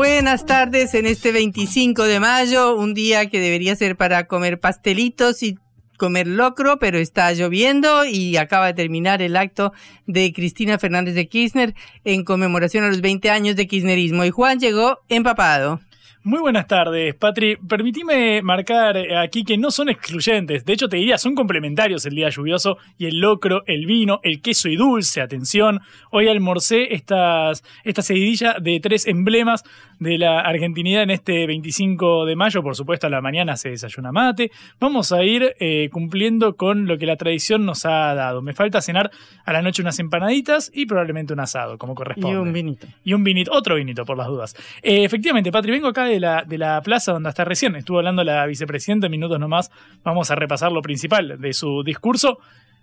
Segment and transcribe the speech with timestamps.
[0.00, 5.42] Buenas tardes en este 25 de mayo, un día que debería ser para comer pastelitos
[5.42, 5.58] y
[5.98, 9.74] comer locro, pero está lloviendo y acaba de terminar el acto
[10.06, 14.24] de Cristina Fernández de Kirchner en conmemoración a los 20 años de kirchnerismo.
[14.24, 15.80] Y Juan llegó empapado.
[16.22, 17.56] Muy buenas tardes, Patri.
[17.56, 20.66] Permitime marcar aquí que no son excluyentes.
[20.66, 24.42] De hecho, te diría, son complementarios el día lluvioso y el locro, el vino, el
[24.42, 25.22] queso y dulce.
[25.22, 29.64] Atención, hoy almorcé estas, esta seguidilla de tres emblemas
[29.98, 32.62] de la argentinidad en este 25 de mayo.
[32.62, 34.50] Por supuesto, a la mañana se desayuna mate.
[34.78, 38.42] Vamos a ir eh, cumpliendo con lo que la tradición nos ha dado.
[38.42, 39.10] Me falta cenar
[39.46, 42.36] a la noche unas empanaditas y probablemente un asado, como corresponde.
[42.36, 42.86] Y un vinito.
[43.04, 44.54] Y un vinito, otro vinito, por las dudas.
[44.82, 48.24] Eh, efectivamente, Patri, vengo acá de la, de la plaza donde hasta recién estuvo hablando
[48.24, 49.70] la vicepresidenta, en minutos nomás
[50.02, 52.38] vamos a repasar lo principal de su discurso.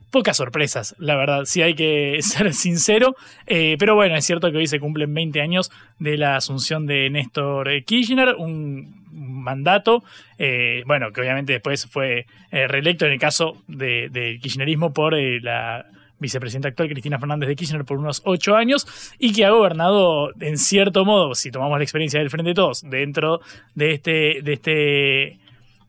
[0.09, 3.15] Pocas sorpresas, la verdad, si hay que ser sincero.
[3.45, 7.09] Eh, pero bueno, es cierto que hoy se cumplen 20 años de la asunción de
[7.09, 10.03] Néstor Kirchner, un mandato,
[10.37, 15.17] eh, bueno, que obviamente después fue eh, reelecto en el caso del de kirchnerismo por
[15.17, 15.87] la
[16.19, 18.87] vicepresidenta actual Cristina Fernández de Kirchner por unos ocho años
[19.19, 22.83] y que ha gobernado en cierto modo, si tomamos la experiencia del Frente de Todos,
[22.89, 23.41] dentro
[23.75, 25.39] de este, de este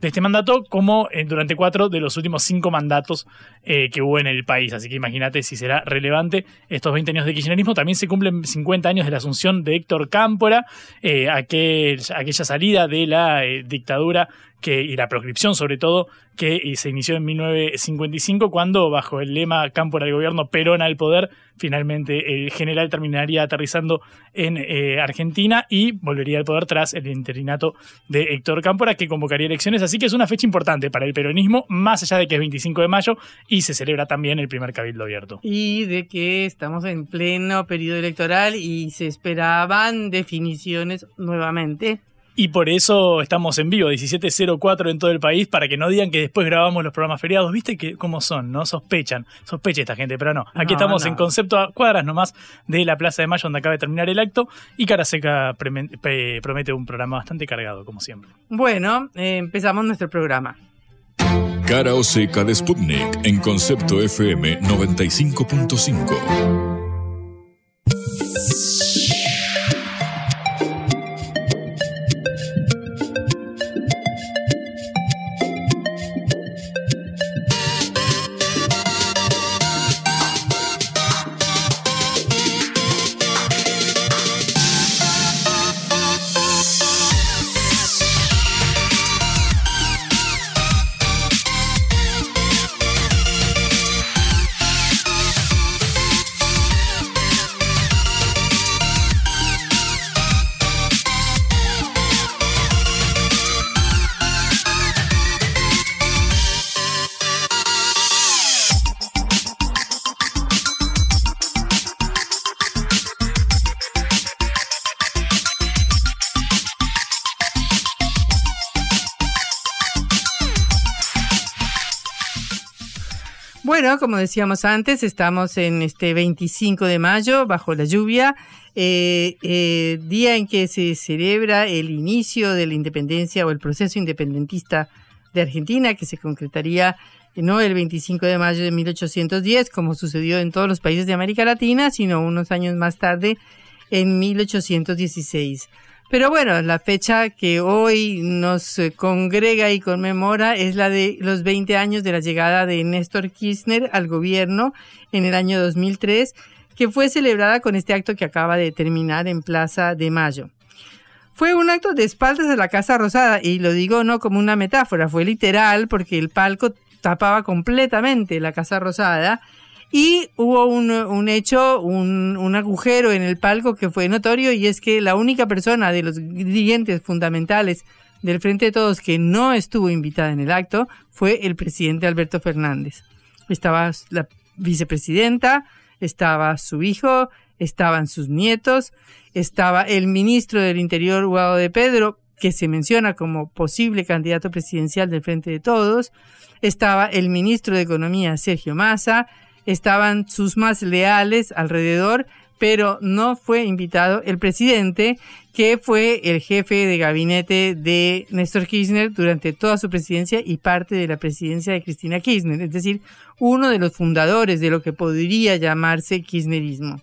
[0.00, 3.26] de este mandato como durante cuatro de los últimos cinco mandatos
[3.64, 4.72] eh, que hubo en el país.
[4.72, 7.74] Así que imagínate si será relevante estos 20 años de kirchnerismo.
[7.74, 10.66] También se cumplen 50 años de la asunción de Héctor Cámpora,
[11.02, 14.28] eh, aquel, aquella salida de la eh, dictadura
[14.60, 19.68] que, y la proscripción sobre todo, que se inició en 1955 cuando bajo el lema
[19.70, 24.00] Cámpora al gobierno, Perón al poder, finalmente el general terminaría aterrizando
[24.34, 27.74] en eh, Argentina y volvería al poder tras el interinato
[28.08, 31.66] de Héctor Cámpora que convocaría elecciones, así que es una fecha importante para el peronismo,
[31.68, 35.04] más allá de que es 25 de mayo y se celebra también el primer cabildo
[35.04, 35.40] abierto.
[35.42, 42.00] Y de que estamos en pleno periodo electoral y se esperaban definiciones nuevamente
[42.38, 46.12] y por eso estamos en vivo, 17.04 en todo el país, para que no digan
[46.12, 47.50] que después grabamos los programas feriados.
[47.50, 48.52] ¿Viste que cómo son?
[48.52, 48.64] ¿No?
[48.64, 50.46] Sospechan, sospecha esta gente, pero no.
[50.54, 52.36] Aquí estamos en concepto a cuadras nomás
[52.68, 54.48] de la Plaza de Mayo, donde acaba de terminar el acto.
[54.76, 58.30] Y Cara Seca promete un programa bastante cargado, como siempre.
[58.48, 60.56] Bueno, eh, empezamos nuestro programa.
[61.66, 66.77] Cara o Seca de Sputnik en concepto FM 95.5.
[123.98, 128.36] Como decíamos antes, estamos en este 25 de mayo, bajo la lluvia,
[128.76, 133.98] eh, eh, día en que se celebra el inicio de la independencia o el proceso
[133.98, 134.88] independentista
[135.34, 136.96] de Argentina, que se concretaría
[137.34, 141.44] no el 25 de mayo de 1810, como sucedió en todos los países de América
[141.44, 143.36] Latina, sino unos años más tarde,
[143.90, 145.68] en 1816.
[146.10, 151.76] Pero bueno, la fecha que hoy nos congrega y conmemora es la de los 20
[151.76, 154.72] años de la llegada de Néstor Kirchner al gobierno
[155.12, 156.34] en el año 2003,
[156.74, 160.48] que fue celebrada con este acto que acaba de terminar en Plaza de Mayo.
[161.34, 164.56] Fue un acto de espaldas a la Casa Rosada, y lo digo no como una
[164.56, 166.72] metáfora, fue literal porque el palco
[167.02, 169.42] tapaba completamente la Casa Rosada
[169.90, 175.00] y hubo un, hecho, un, agujero en el palco que fue notorio y es que
[175.00, 177.84] la única persona de los dirigentes fundamentales
[178.20, 182.38] del Frente de Todos que no estuvo invitada en el acto fue el presidente Alberto
[182.40, 183.02] Fernández.
[183.48, 185.64] Estaba la vicepresidenta,
[186.00, 188.92] estaba su hijo, estaban sus nietos,
[189.32, 195.08] estaba el ministro del Interior, Guado de Pedro, que se menciona como posible candidato presidencial
[195.08, 196.12] del Frente de Todos,
[196.60, 199.28] estaba el ministro de Economía, Sergio Massa,
[199.68, 202.26] estaban sus más leales alrededor,
[202.58, 205.18] pero no fue invitado el presidente,
[205.52, 210.94] que fue el jefe de gabinete de Néstor Kirchner durante toda su presidencia y parte
[210.94, 213.02] de la presidencia de Cristina Kirchner, es decir,
[213.38, 217.02] uno de los fundadores de lo que podría llamarse kirchnerismo.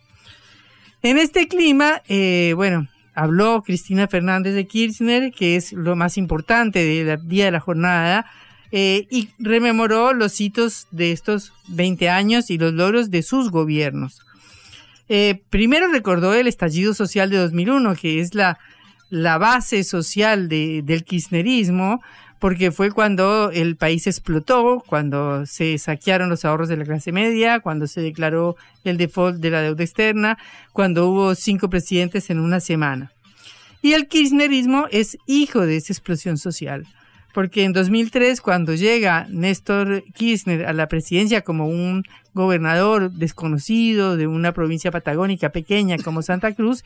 [1.04, 6.80] En este clima, eh, bueno, habló Cristina Fernández de Kirchner, que es lo más importante
[6.80, 8.26] del día de la jornada,
[8.72, 14.22] eh, y rememoró los hitos de estos 20 años y los logros de sus gobiernos.
[15.08, 18.58] Eh, primero recordó el estallido social de 2001, que es la,
[19.10, 22.02] la base social del kirchnerismo,
[22.40, 27.60] porque fue cuando el país explotó, cuando se saquearon los ahorros de la clase media,
[27.60, 30.38] cuando se declaró el default de la deuda externa,
[30.74, 33.12] cuando hubo cinco presidentes en una semana.
[33.82, 36.86] Y el kirchnerismo es hijo de esa explosión social
[37.36, 42.04] porque en 2003, cuando llega Néstor Kirchner a la presidencia como un
[42.34, 46.86] gobernador desconocido de una provincia patagónica pequeña como Santa Cruz,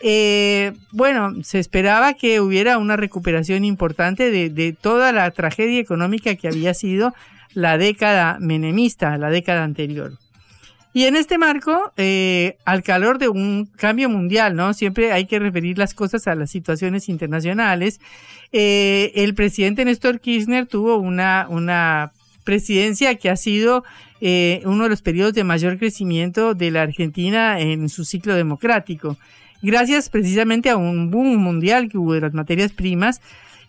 [0.00, 6.34] eh, bueno, se esperaba que hubiera una recuperación importante de, de toda la tragedia económica
[6.34, 7.12] que había sido
[7.52, 10.12] la década menemista, la década anterior.
[10.92, 14.74] Y en este marco, eh, al calor de un cambio mundial, ¿no?
[14.74, 18.00] Siempre hay que referir las cosas a las situaciones internacionales.
[18.52, 23.84] Eh, el presidente Néstor Kirchner tuvo una, una presidencia que ha sido
[24.20, 29.16] eh, uno de los periodos de mayor crecimiento de la Argentina en su ciclo democrático.
[29.62, 33.20] Gracias precisamente a un boom mundial que hubo de las materias primas,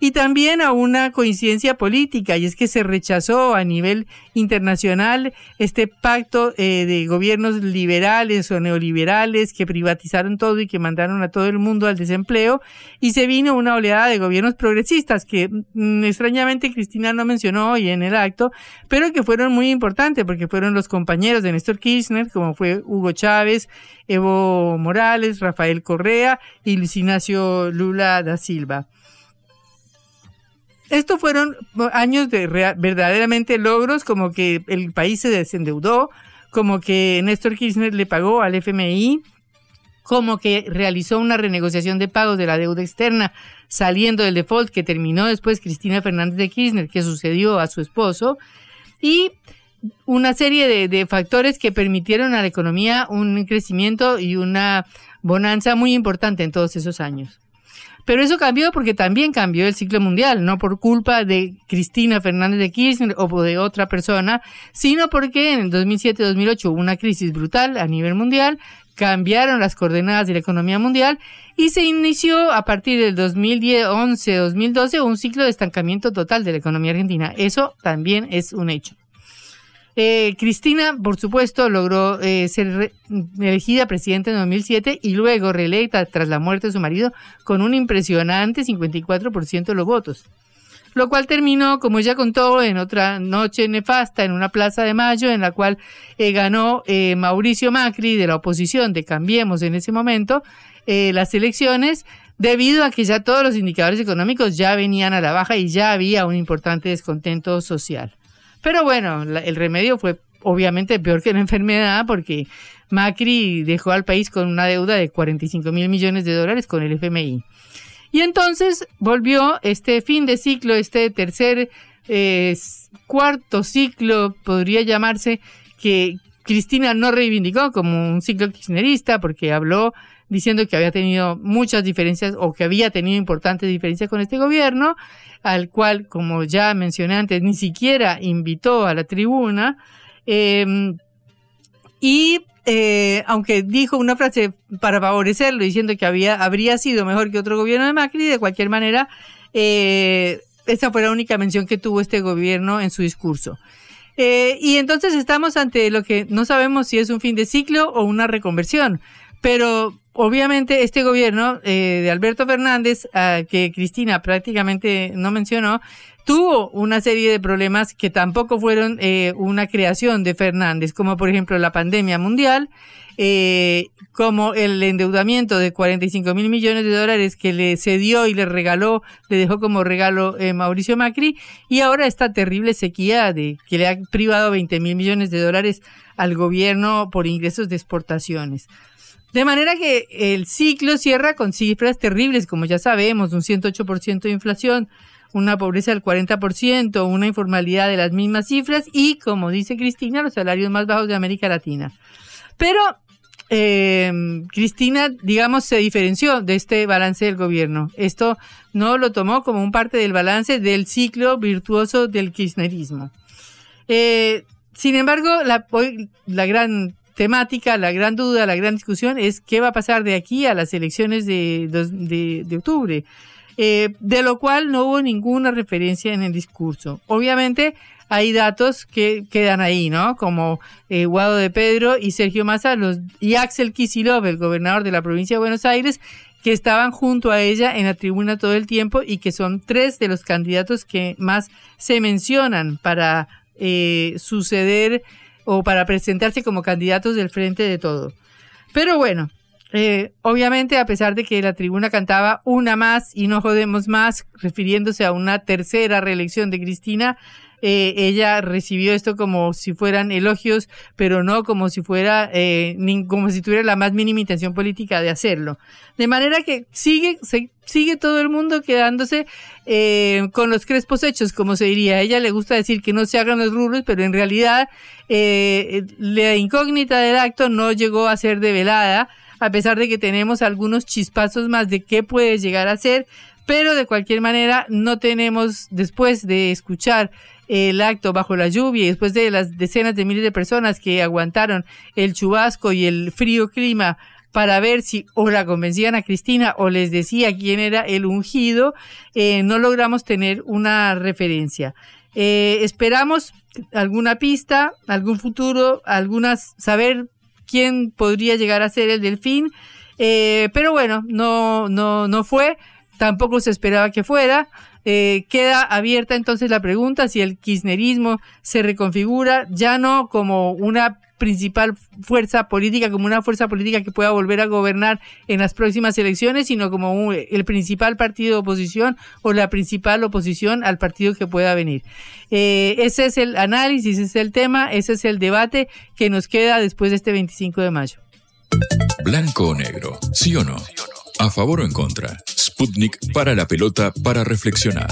[0.01, 5.87] y también a una coincidencia política, y es que se rechazó a nivel internacional este
[5.87, 11.45] pacto eh, de gobiernos liberales o neoliberales que privatizaron todo y que mandaron a todo
[11.45, 12.61] el mundo al desempleo,
[12.99, 17.89] y se vino una oleada de gobiernos progresistas que mm, extrañamente Cristina no mencionó hoy
[17.89, 18.51] en el acto,
[18.87, 23.11] pero que fueron muy importantes porque fueron los compañeros de Néstor Kirchner, como fue Hugo
[23.11, 23.69] Chávez,
[24.07, 28.87] Evo Morales, Rafael Correa y Luis Ignacio Lula da Silva.
[30.91, 31.55] Estos fueron
[31.93, 36.09] años de verdaderamente logros, como que el país se desendeudó,
[36.49, 39.21] como que Néstor Kirchner le pagó al FMI,
[40.03, 43.31] como que realizó una renegociación de pagos de la deuda externa
[43.69, 48.37] saliendo del default que terminó después Cristina Fernández de Kirchner, que sucedió a su esposo,
[48.99, 49.31] y
[50.05, 54.85] una serie de, de, factores que permitieron a la economía un crecimiento y una
[55.21, 57.39] bonanza muy importante en todos esos años.
[58.05, 62.59] Pero eso cambió porque también cambió el ciclo mundial, no por culpa de Cristina Fernández
[62.59, 67.77] de Kirchner o de otra persona, sino porque en el 2007-2008 hubo una crisis brutal
[67.77, 68.59] a nivel mundial,
[68.95, 71.19] cambiaron las coordenadas de la economía mundial
[71.55, 76.91] y se inició a partir del 2011-2012 un ciclo de estancamiento total de la economía
[76.91, 77.33] argentina.
[77.37, 78.95] Eso también es un hecho.
[79.95, 82.93] Eh, Cristina, por supuesto, logró eh, ser
[83.39, 87.11] elegida presidenta en 2007 y luego reelecta tras la muerte de su marido
[87.43, 90.25] con un impresionante 54% de los votos.
[90.93, 95.29] Lo cual terminó, como ella contó, en otra noche nefasta en una plaza de mayo
[95.31, 95.77] en la cual
[96.17, 96.83] eh, ganó
[97.15, 100.43] Mauricio Macri de la oposición de Cambiemos en ese momento
[100.87, 102.05] las elecciones
[102.37, 105.93] debido a que ya todos los indicadores económicos ya venían a la baja y ya
[105.93, 108.13] había un importante descontento social.
[108.61, 112.47] Pero bueno, el remedio fue obviamente peor que la enfermedad porque
[112.89, 116.93] Macri dejó al país con una deuda de 45 mil millones de dólares con el
[116.93, 117.43] FMI.
[118.11, 121.69] Y entonces volvió este fin de ciclo, este tercer,
[122.07, 122.57] eh,
[123.07, 125.39] cuarto ciclo, podría llamarse,
[125.81, 129.93] que Cristina no reivindicó como un ciclo kirchnerista porque habló
[130.31, 134.95] diciendo que había tenido muchas diferencias o que había tenido importantes diferencias con este gobierno,
[135.43, 139.77] al cual, como ya mencioné antes, ni siquiera invitó a la tribuna.
[140.25, 140.97] Em,
[141.99, 147.37] y eh, aunque dijo una frase para favorecerlo, diciendo que había, habría sido mejor que
[147.37, 149.09] otro gobierno de Macri, de cualquier manera,
[149.53, 153.57] eh, esa fue la única mención que tuvo este gobierno en su discurso.
[154.15, 157.89] Eh, y entonces estamos ante lo que no sabemos si es un fin de ciclo
[157.89, 159.01] o una reconversión.
[159.41, 165.81] Pero obviamente este gobierno eh, de Alberto Fernández, ah, que Cristina prácticamente no mencionó,
[166.25, 171.29] tuvo una serie de problemas que tampoco fueron eh, una creación de Fernández, como por
[171.29, 172.69] ejemplo la pandemia mundial,
[173.17, 178.45] eh, como el endeudamiento de 45 mil millones de dólares que le cedió y le
[178.45, 183.87] regaló, le dejó como regalo Mauricio Macri, y ahora esta terrible sequía de que le
[183.87, 185.81] ha privado 20 mil millones de dólares
[186.17, 188.67] al gobierno por ingresos de exportaciones.
[189.33, 194.29] De manera que el ciclo cierra con cifras terribles, como ya sabemos, un 108% de
[194.29, 194.89] inflación,
[195.33, 200.33] una pobreza del 40%, una informalidad de las mismas cifras y, como dice Cristina, los
[200.33, 201.93] salarios más bajos de América Latina.
[202.57, 202.79] Pero
[203.49, 204.11] eh,
[204.51, 207.89] Cristina, digamos, se diferenció de este balance del gobierno.
[207.95, 208.37] Esto
[208.73, 213.11] no lo tomó como un parte del balance del ciclo virtuoso del kirchnerismo.
[213.87, 215.67] Eh, sin embargo, la,
[216.27, 220.15] la gran temática, la gran duda, la gran discusión es qué va a pasar de
[220.15, 223.03] aquí a las elecciones de, de, octubre.
[223.57, 227.01] Eh, de lo cual no hubo ninguna referencia en el discurso.
[227.07, 227.75] Obviamente
[228.09, 230.15] hay datos que quedan ahí, ¿no?
[230.15, 234.91] Como eh, Guado de Pedro y Sergio Massa los, y Axel Kicillof, el gobernador de
[234.91, 236.01] la provincia de Buenos Aires,
[236.43, 239.99] que estaban junto a ella en la tribuna todo el tiempo y que son tres
[239.99, 245.03] de los candidatos que más se mencionan para eh, suceder
[245.45, 248.13] o para presentarse como candidatos del frente de todo.
[248.73, 249.29] Pero bueno,
[249.73, 254.25] eh, obviamente, a pesar de que la tribuna cantaba una más y no jodemos más,
[254.33, 257.17] refiriéndose a una tercera reelección de Cristina,
[257.61, 262.77] eh, ella recibió esto como si fueran elogios, pero no como si fuera, eh,
[263.07, 265.57] como si tuviera la más mínima intención política de hacerlo.
[265.97, 267.19] De manera que sigue,
[267.65, 269.27] sigue todo el mundo quedándose
[269.65, 272.01] eh, con los crespos hechos, como se diría.
[272.01, 274.69] Ella le gusta decir que no se hagan los rulos, pero en realidad
[275.09, 279.09] eh, la incógnita del acto no llegó a ser develada
[279.41, 283.07] a pesar de que tenemos algunos chispazos más de qué puede llegar a ser,
[283.47, 287.09] pero de cualquier manera no tenemos, después de escuchar
[287.51, 291.03] el acto bajo la lluvia y después de las decenas de miles de personas que
[291.03, 291.65] aguantaron
[291.97, 293.97] el chubasco y el frío clima
[294.31, 298.73] para ver si o la convencían a Cristina o les decía quién era el ungido,
[299.15, 301.75] eh, no logramos tener una referencia.
[302.15, 303.33] Eh, esperamos
[303.73, 307.09] alguna pista, algún futuro, algunas, saber
[307.45, 309.51] quién podría llegar a ser el delfín.
[309.97, 312.57] Eh, pero bueno, no, no, no fue,
[313.01, 314.47] tampoco se esperaba que fuera.
[314.85, 320.99] Eh, queda abierta entonces la pregunta si el kirchnerismo se reconfigura ya no como una
[321.17, 325.97] principal fuerza política, como una fuerza política que pueda volver a gobernar en las próximas
[325.97, 331.25] elecciones, sino como el principal partido de oposición o la principal oposición al partido que
[331.25, 331.81] pueda venir.
[332.29, 336.27] Eh, ese es el análisis, ese es el tema, ese es el debate que nos
[336.27, 337.99] queda después de este 25 de mayo.
[339.03, 340.57] Blanco o negro, sí o no.
[341.21, 342.17] A favor o en contra.
[342.27, 344.89] Sputnik para la pelota para reflexionar.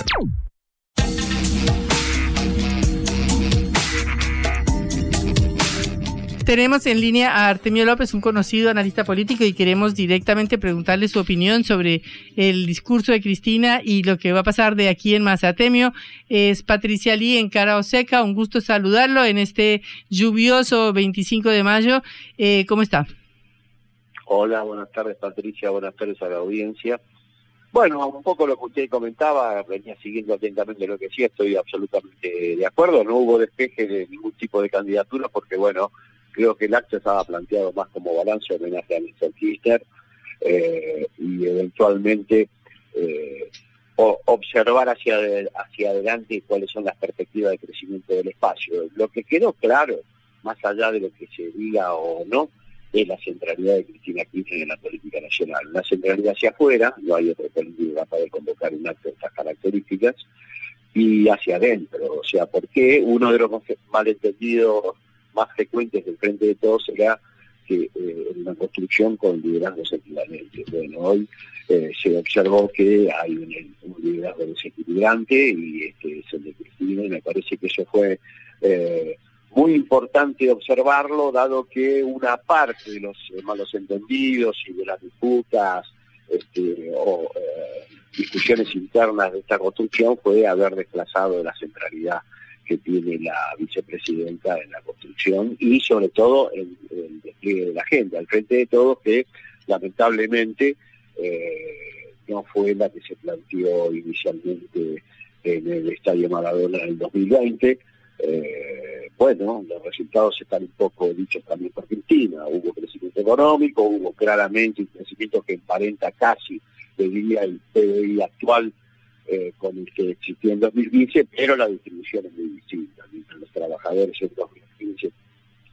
[6.45, 11.17] Tenemos en línea a Artemio López, un conocido analista político, y queremos directamente preguntarle su
[11.17, 12.03] opinión sobre
[12.35, 15.43] el discurso de Cristina y lo que va a pasar de aquí en más.
[15.43, 15.93] Artemio
[16.27, 19.81] es Patricia Lee en Cara Oseca, un gusto saludarlo en este
[20.11, 22.03] lluvioso 25 de mayo.
[22.37, 23.07] Eh, ¿Cómo está?
[24.31, 27.01] Hola, buenas tardes Patricia, buenas tardes a la audiencia.
[27.71, 32.55] Bueno, un poco lo que usted comentaba, venía siguiendo atentamente lo que sí, estoy absolutamente
[32.55, 35.91] de acuerdo, no hubo despeje de ningún tipo de candidatura porque, bueno,
[36.31, 39.83] creo que el acto estaba planteado más como balance homenaje a Néstor Kirchner
[40.41, 42.49] eh, y eventualmente
[42.93, 43.49] eh,
[43.95, 45.17] observar hacia,
[45.55, 48.89] hacia adelante cuáles son las perspectivas de crecimiento del espacio.
[48.93, 49.95] Lo que quedó claro,
[50.43, 52.51] más allá de lo que se diga o no,
[52.91, 55.61] es la centralidad de Cristina Kirchner en la política nacional.
[55.71, 59.33] La centralidad hacia afuera, no hay otro político capaz de convocar un acto de estas
[59.33, 60.15] características,
[60.93, 62.19] y hacia adentro.
[62.19, 63.51] O sea, porque uno de los
[63.91, 64.95] malentendidos
[65.33, 67.19] más frecuentes del frente de todos será
[67.67, 70.65] que eh, una construcción con liderazgos equivalentes.
[70.71, 71.27] Bueno, hoy
[71.67, 77.09] eh, se observó que hay un, liderazgo desequilibrante y este es el de Cristina y
[77.09, 78.19] me parece que eso fue
[78.61, 79.17] eh,
[79.51, 85.87] muy importante observarlo, dado que una parte de los malos entendidos y de las disputas
[86.29, 87.29] este, o
[88.15, 92.21] discusiones internas de esta construcción fue haber desplazado de la centralidad
[92.65, 96.77] que tiene la vicepresidenta en la construcción y sobre todo el
[97.23, 99.25] despliegue de la gente, al frente de todos que
[99.65, 100.75] lamentablemente
[101.17, 105.03] eh, no fue la que se planteó inicialmente
[105.43, 107.79] en el Estadio Maradona en el 2020,
[108.19, 112.45] eh, bueno, los resultados están un poco dichos también por Cristina.
[112.47, 116.61] Hubo crecimiento económico, hubo claramente un crecimiento que emparenta casi,
[116.97, 118.73] diría, el PBI actual
[119.27, 123.03] eh, con el que existió en 2015, pero la distribución es muy distinta.
[123.11, 125.11] Mientras los trabajadores en 2015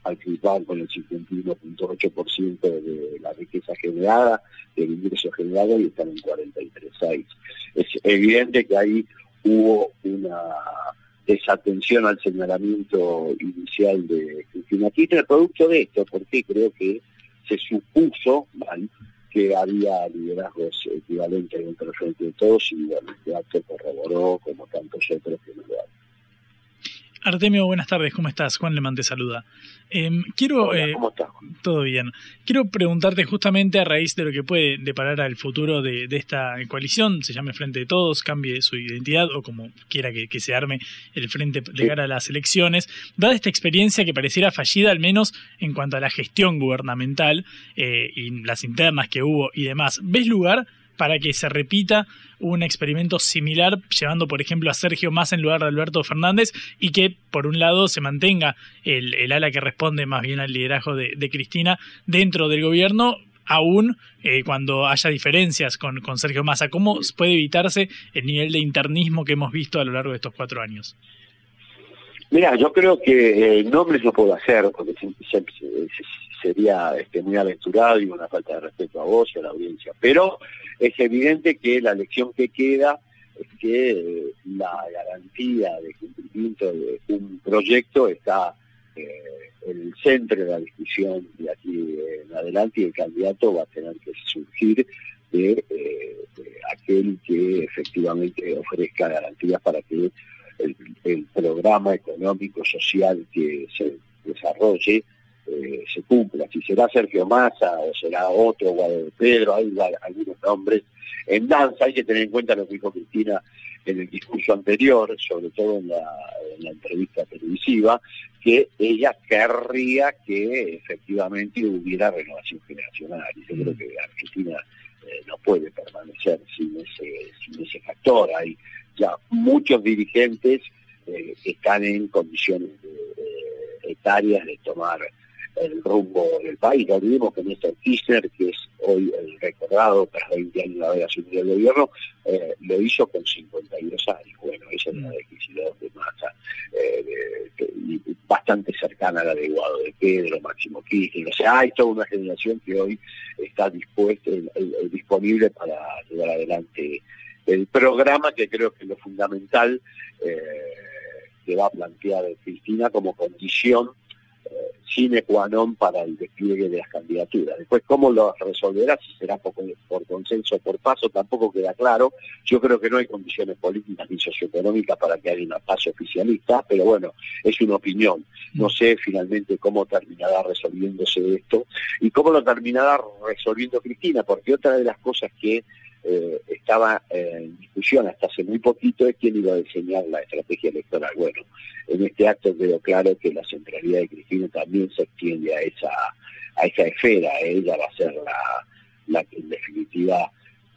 [0.05, 4.43] alcanzaban con el 51.8% de la riqueza generada,
[4.77, 7.25] del ingreso generado, y están en 43.6.
[7.75, 9.07] Es evidente que ahí
[9.43, 10.45] hubo una
[11.27, 17.01] desatención al señalamiento inicial de Cristina Kirchner, producto de esto, porque creo que
[17.49, 18.47] se supuso
[19.31, 24.67] que había liderazgos equivalentes dentro del frente de todos y bueno, este acto corroboró como
[24.67, 25.77] tantos otros que no lo.
[27.27, 28.57] Artemio, buenas tardes, ¿cómo estás?
[28.57, 29.45] Juan Lemán te saluda.
[29.91, 31.27] Em, quiero, Hola, ¿Cómo estás?
[31.61, 32.13] Todo bien.
[32.45, 37.25] Quiero preguntarte justamente a raíz de lo que puede deparar al futuro de, esta coalición,
[37.25, 40.79] se llame Frente de Todos, cambie su identidad o como quiera que, se arme
[41.15, 45.35] el frente de cara a las elecciones, dada esta experiencia que pareciera fallida al menos
[45.59, 50.29] en cuanto a la gestión gubernamental eh, y las internas que hubo y demás, ¿ves
[50.29, 52.07] lugar para que se repita
[52.39, 56.91] un experimento similar, llevando por ejemplo a Sergio más en lugar de Alberto Fernández, y
[56.91, 61.31] que por un lado se mantenga el, ala que responde más bien al liderazgo de,
[61.31, 66.69] Cristina dentro del gobierno, aún eh, cuando haya diferencias con, con Sergio Massa.
[66.69, 70.35] ¿Cómo puede evitarse el nivel de internismo que hemos visto a lo largo de estos
[70.35, 70.97] cuatro años?
[72.31, 74.95] Mira, yo creo que eh, nombres no puedo hacer, porque
[76.43, 79.93] sería este, muy aventurado y una falta de respeto a vos y a la audiencia.
[80.01, 80.39] Pero
[80.79, 82.99] es evidente que la lección que queda
[83.39, 88.55] es que eh, la garantía de cumplimiento de un proyecto está
[88.97, 93.63] eh, en el centro de la discusión de aquí en adelante y el candidato va
[93.63, 94.87] a tener que surgir
[95.33, 96.17] de, eh,
[96.73, 100.11] aquel que efectivamente ofrezca garantías para que
[100.59, 105.05] el programa económico social que se desarrolle
[105.47, 106.47] eh, se cumpla.
[106.53, 109.73] Si será Sergio Massa o será otro, Guadalupe Pedro, hay
[110.03, 110.83] algunos nombres
[111.27, 111.85] en danza.
[111.85, 113.41] Hay que tener en cuenta lo que dijo Cristina
[113.85, 116.03] en el discurso anterior, sobre todo en la,
[116.59, 118.01] entrevista televisiva,
[118.41, 123.23] que ella querría que efectivamente hubiera renovación generacional.
[123.37, 124.59] Y yo creo que Argentina
[125.07, 128.29] eh, no puede permanecer sin ese, sin ese factor.
[128.39, 128.57] Hay
[128.97, 130.63] ya muchos dirigentes
[131.07, 132.71] eh, que están en condiciones
[133.83, 135.01] etarias de tomar
[135.57, 136.87] el rumbo del país.
[136.89, 141.05] No olvidemos que Néstor Kirchner, que es hoy el recordado tras 20 años de haber
[141.05, 141.91] asumido el gobierno,
[142.25, 144.39] eh, lo hizo con 52 años.
[144.41, 146.35] Bueno, esa es una decisión de masa
[146.73, 147.05] eh,
[148.29, 151.29] bastante cercana a la de Pedro, Máximo Kirchner.
[151.29, 152.99] O sea, hay toda una generación que hoy
[153.39, 154.31] está dispuesta,
[154.91, 155.77] disponible para
[156.09, 157.03] llevar adelante
[157.47, 159.81] el programa, que creo que es lo fundamental
[160.25, 160.41] eh,
[161.45, 163.91] que va a plantear Cristina como condición
[164.97, 167.59] sine qua non para el despliegue de las candidaturas.
[167.59, 168.97] Después, ¿cómo lo resolverá?
[168.97, 169.53] Si será por,
[169.89, 172.15] por consenso o por paso, tampoco queda claro.
[172.45, 176.65] Yo creo que no hay condiciones políticas ni socioeconómicas para que haya una paso oficialista,
[176.67, 177.13] pero bueno,
[177.45, 178.25] es una opinión.
[178.55, 181.67] No sé finalmente cómo terminará resolviéndose esto
[182.01, 185.65] y cómo lo terminará resolviendo Cristina, porque otra de las cosas que
[186.09, 190.71] eh, estaba en discusión hasta hace muy poquito es quién iba a diseñar la estrategia
[190.71, 191.11] electoral.
[191.17, 191.43] Bueno,
[191.89, 195.91] en este acto quedó claro que la centralidad de Cristina también se extiende a esa,
[196.57, 197.31] a esa esfera.
[197.43, 198.67] Ella va a ser la,
[199.09, 200.31] la en definitiva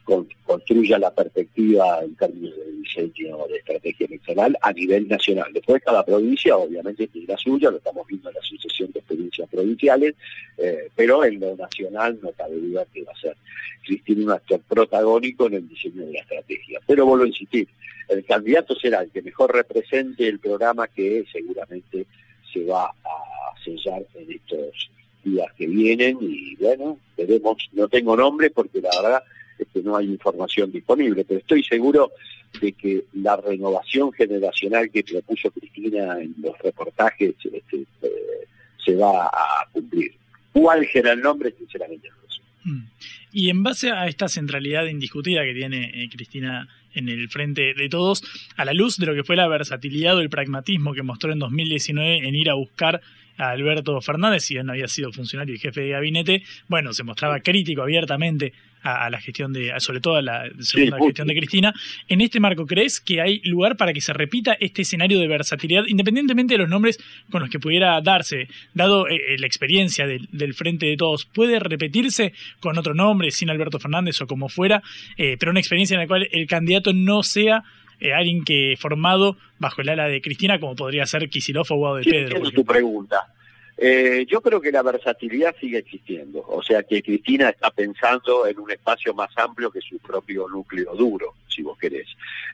[0.04, 5.52] construya la perspectiva en términos de diseño de estrategia electoral a nivel nacional.
[5.52, 9.48] Después cada provincia obviamente tiene la suya, lo estamos viendo en la sucesión de experiencias
[9.48, 10.14] provinciales,
[10.58, 13.36] eh, pero en lo nacional no cabe duda que va a ser
[13.84, 16.80] Cristina un actor protagónico en el diseño de la estrategia.
[16.86, 17.68] Pero vuelvo a insistir,
[18.08, 22.06] el candidato será el que mejor represente el programa que seguramente
[22.52, 24.90] se va a sellar en estos
[25.22, 29.22] días que vienen y bueno, veremos, no tengo nombre porque la verdad
[29.62, 32.12] es que no hay información disponible, pero estoy seguro
[32.60, 38.08] de que la renovación generacional que propuso Cristina en los reportajes este, eh,
[38.84, 40.12] se va a cumplir.
[40.52, 41.54] ¿Cuál será el nombre?
[41.56, 42.40] Sinceramente no lo sé.
[42.64, 42.86] Mm.
[43.32, 47.88] Y en base a esta centralidad indiscutida que tiene eh, Cristina en el frente de
[47.88, 48.24] todos,
[48.56, 51.38] a la luz de lo que fue la versatilidad o el pragmatismo que mostró en
[51.38, 53.00] 2019 en ir a buscar
[53.40, 57.40] a Alberto Fernández, si no había sido funcionario y jefe de gabinete, bueno, se mostraba
[57.40, 61.74] crítico abiertamente a, la gestión de, sobre todo a la segunda gestión de Cristina.
[62.08, 65.84] En este marco, ¿crees que hay lugar para que se repita este escenario de versatilidad,
[65.86, 66.98] independientemente de los nombres
[67.30, 71.24] con los que pudiera darse, dado eh, eh, la experiencia del Frente de Todos?
[71.24, 74.82] ¿Puede repetirse con otro nombre, sin Alberto Fernández o como fuera,
[75.16, 77.62] eh, pero una experiencia en la cual el candidato no sea
[78.00, 82.04] eh, alguien que formado bajo el ala de Cristina, como podría ser Kisilov o de
[82.04, 82.26] Sí, Pedro.
[82.26, 83.26] entiendo tu pregunta.
[83.82, 88.58] Eh, yo creo que la versatilidad sigue existiendo, o sea que Cristina está pensando en
[88.58, 92.06] un espacio más amplio que su propio núcleo duro, si vos querés.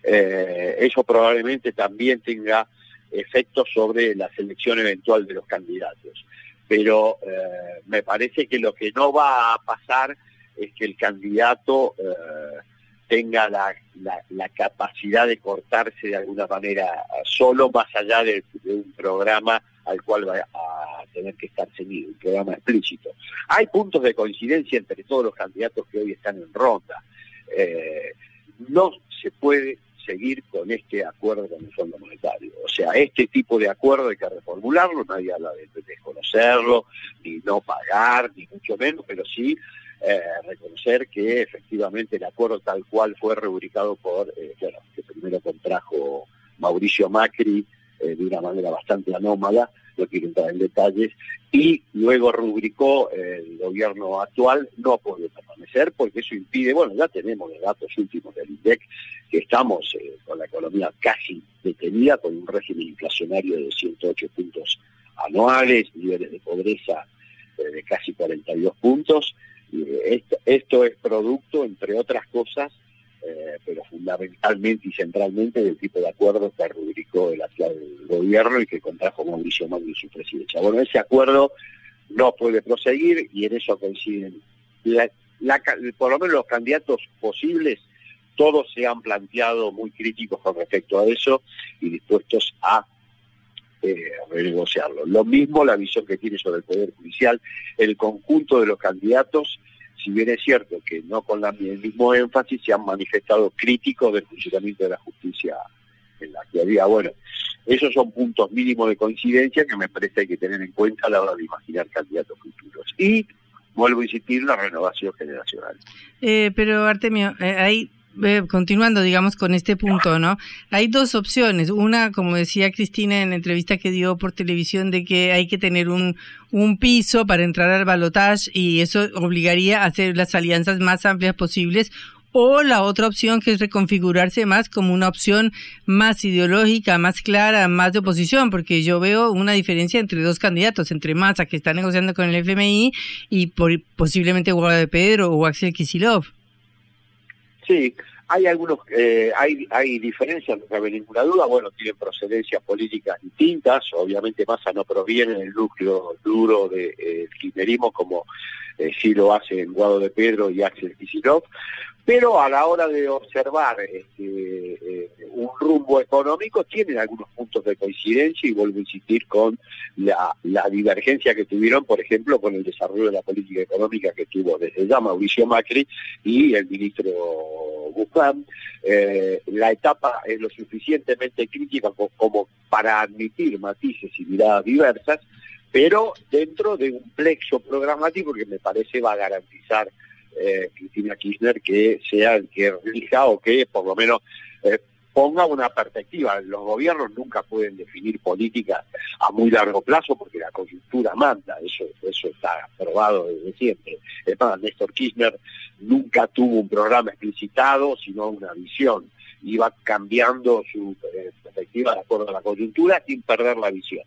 [0.04, 2.68] Eh, eso probablemente también tenga
[3.10, 6.24] efectos sobre la selección eventual de los candidatos,
[6.68, 10.16] pero eh, me parece que lo que no va a pasar
[10.56, 12.60] es que el candidato eh,
[13.08, 13.74] tenga la,
[14.54, 20.28] capacidad de cortarse de alguna manera solo más allá de, de un programa al cual
[20.28, 23.10] va a tener que estar seguido, un programa explícito.
[23.48, 27.02] Hay puntos de coincidencia entre todos los candidatos que hoy están en ronda.
[27.56, 28.12] Eh,
[28.68, 28.92] no
[29.22, 32.52] se puede seguir con este acuerdo con el Fondo Monetario.
[32.64, 36.86] O sea, este tipo de acuerdo hay que reformularlo, nadie habla de desconocerlo,
[37.24, 39.56] ni no pagar, ni mucho menos, pero sí
[40.00, 45.40] eh, reconocer que efectivamente el acuerdo tal cual fue rubricado por, eh, bueno, que primero
[45.40, 46.26] contrajo
[46.58, 47.66] Mauricio Macri
[48.00, 51.12] eh, de una manera bastante anómala, no quiero entrar en detalles,
[51.50, 57.50] y luego rubricó el gobierno actual, no puede permanecer porque eso impide, bueno, ya tenemos
[57.50, 58.82] los datos últimos del INDEC,
[59.30, 64.78] que estamos con la economía casi detenida, con un régimen inflacionario de 108 puntos
[65.16, 67.06] anuales, niveles de pobreza
[67.56, 69.34] de casi 42 puntos.
[70.44, 72.72] Esto, es producto, entre otras cosas,
[73.22, 77.74] eh, pero fundamentalmente y centralmente del tipo de acuerdo que rubricó el actual
[78.06, 80.60] gobierno y que contrajo Mauricio Macri su presidencia.
[80.60, 81.50] Bueno, ese acuerdo
[82.10, 84.40] no puede proseguir y en eso coinciden.
[84.84, 85.60] La- la
[85.98, 87.80] por lo menos los candidatos posibles,
[88.36, 91.42] todos se han planteado muy críticos con respecto a eso
[91.80, 92.86] y dispuestos a
[93.82, 93.96] eh,
[94.30, 95.04] renegociarlo.
[95.06, 97.40] Lo mismo la visión que tiene sobre el Poder Judicial,
[97.78, 99.58] el conjunto de los candidatos,
[100.02, 104.12] si bien es cierto que no con la- el mismo énfasis, se han manifestado críticos
[104.14, 105.56] del funcionamiento de la justicia
[106.20, 106.86] en la actualidad.
[106.86, 107.10] Bueno,
[107.66, 111.10] esos son puntos mínimos de coincidencia que me parece hay que tener en cuenta a
[111.10, 112.86] la hora de imaginar candidatos futuros.
[112.96, 113.26] Y,
[113.74, 115.76] vuelvo a insistir, la renovación generacional.
[116.22, 117.90] Eh, pero Artemio, eh, ahí
[118.48, 120.38] continuando, digamos, con este punto, ¿no?
[120.70, 121.70] Hay dos opciones.
[121.70, 125.58] Una, como decía Cristina en la entrevista que dio por televisión, de que hay que
[125.58, 126.16] tener un,
[126.50, 131.34] un piso para entrar al balotaje y eso obligaría a hacer las alianzas más amplias
[131.34, 131.92] posibles.
[132.38, 135.54] O la otra opción que es reconfigurarse más como una opción
[135.86, 140.90] más ideológica, más clara, más de oposición, porque yo veo una diferencia entre dos candidatos,
[140.90, 142.92] entre Massa, que está negociando con el FMI,
[143.30, 146.26] y por, posiblemente Guado de Pedro o Axel Kisilov.
[147.66, 147.94] Sí,
[148.28, 153.84] hay algunos, eh, hay, hay diferencias, no cabe ninguna duda, bueno, tienen procedencias políticas distintas,
[153.92, 158.24] obviamente Massa no proviene del núcleo duro del de, kirchnerismo como
[158.78, 161.44] eh, sí lo hacen Guado de Pedro y Axel Kicillof,
[162.06, 167.74] pero a la hora de observar este, eh, un rumbo económico tienen algunos puntos de
[167.74, 169.58] coincidencia y vuelvo a insistir con
[169.96, 170.32] la,
[170.70, 174.86] divergencia que tuvieron, por ejemplo, con el desarrollo de la política económica que tuvo desde
[174.86, 175.86] ya Mauricio Macri
[176.22, 177.10] y el ministro
[177.92, 178.46] Guzmán.
[178.84, 185.18] Eh, la etapa es lo suficientemente crítica como para admitir matices y miradas diversas,
[185.76, 189.86] pero dentro de un plexo programático que me parece va a garantizar
[190.34, 194.22] eh, Cristina Kirchner que sea el que rija o que por lo menos
[194.62, 194.78] eh,
[195.12, 196.40] ponga una perspectiva.
[196.40, 198.86] Los gobiernos nunca pueden definir políticas
[199.20, 203.98] a muy largo plazo porque la coyuntura manda, eso, eso está probado desde siempre.
[204.24, 205.38] Es más, Néstor Kirchner
[205.80, 209.10] nunca tuvo un programa explicitado, sino una visión.
[209.42, 214.06] Iba cambiando su eh, perspectiva de acuerdo a la coyuntura sin perder la visión.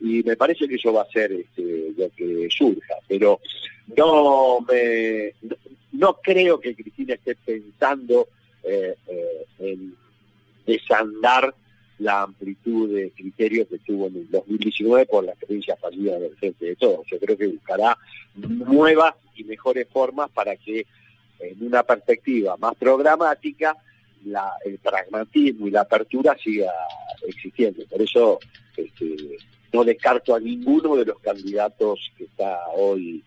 [0.00, 3.40] Y me parece que eso va a ser este, lo que surja, pero
[3.96, 5.32] no me
[5.92, 8.28] no, creo que Cristina esté pensando
[8.62, 9.94] eh, eh, en
[10.66, 11.54] desandar
[11.98, 16.66] la amplitud de criterios que tuvo en el 2019 por la experiencia fallida del frente
[16.66, 17.06] de todos.
[17.10, 17.98] Yo creo que buscará
[18.36, 20.86] nuevas y mejores formas para que
[21.40, 23.76] en una perspectiva más programática
[24.24, 26.72] la, el pragmatismo y la apertura siga
[27.26, 27.84] existiendo.
[27.86, 28.38] Por eso
[28.76, 29.38] este,
[29.72, 33.22] no descarto a ninguno de los candidatos que está hoy,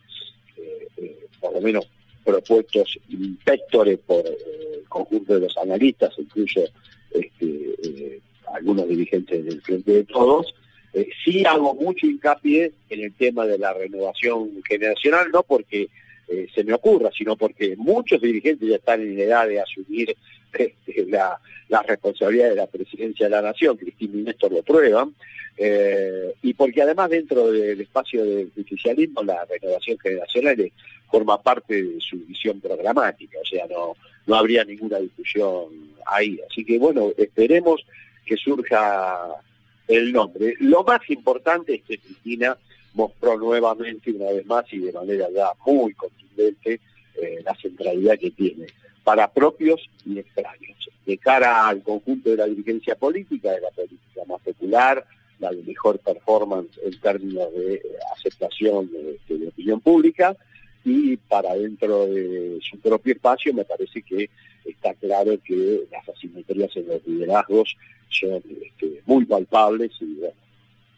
[0.57, 1.87] eh, eh, por lo menos
[2.23, 4.37] propuestos inspectores por eh,
[4.75, 6.61] el conjunto de los analistas, incluso
[7.11, 8.21] este,
[8.53, 10.53] algunos dirigentes del Frente de Todos.
[11.23, 15.89] Sí hago mucho hincapié en el tema de la renovación generacional, no porque
[16.53, 20.15] se me ocurra, sino porque muchos dirigentes ya están en edad de asumir
[20.53, 21.39] este, la,
[21.87, 25.15] responsabilidad de la presidencia de la nación, Cristina y Néstor lo prueban,
[25.57, 30.71] eh, y porque además dentro del espacio del oficialismo la renovación generacional
[31.09, 33.95] forma parte de su visión programática, o sea, no,
[34.27, 35.65] no habría ninguna discusión
[36.05, 36.39] ahí.
[36.49, 37.85] Así que bueno, esperemos
[38.25, 39.35] que surja
[39.87, 40.55] el nombre.
[40.59, 42.57] Lo más importante es que Cristina
[42.93, 46.79] mostró nuevamente, una vez más y de manera ya muy contundente,
[47.21, 48.67] eh, la centralidad que tiene
[49.03, 50.89] para propios y extraños.
[51.05, 55.05] De cara al conjunto de la dirigencia política, de la política más popular,
[55.39, 57.81] la de mejor performance en términos de eh,
[58.15, 60.35] aceptación de, opinión pública,
[60.83, 64.29] y para dentro de su propio espacio me parece que
[64.65, 67.75] está claro que las asimetrías en los liderazgos
[68.09, 70.17] son este, muy palpables y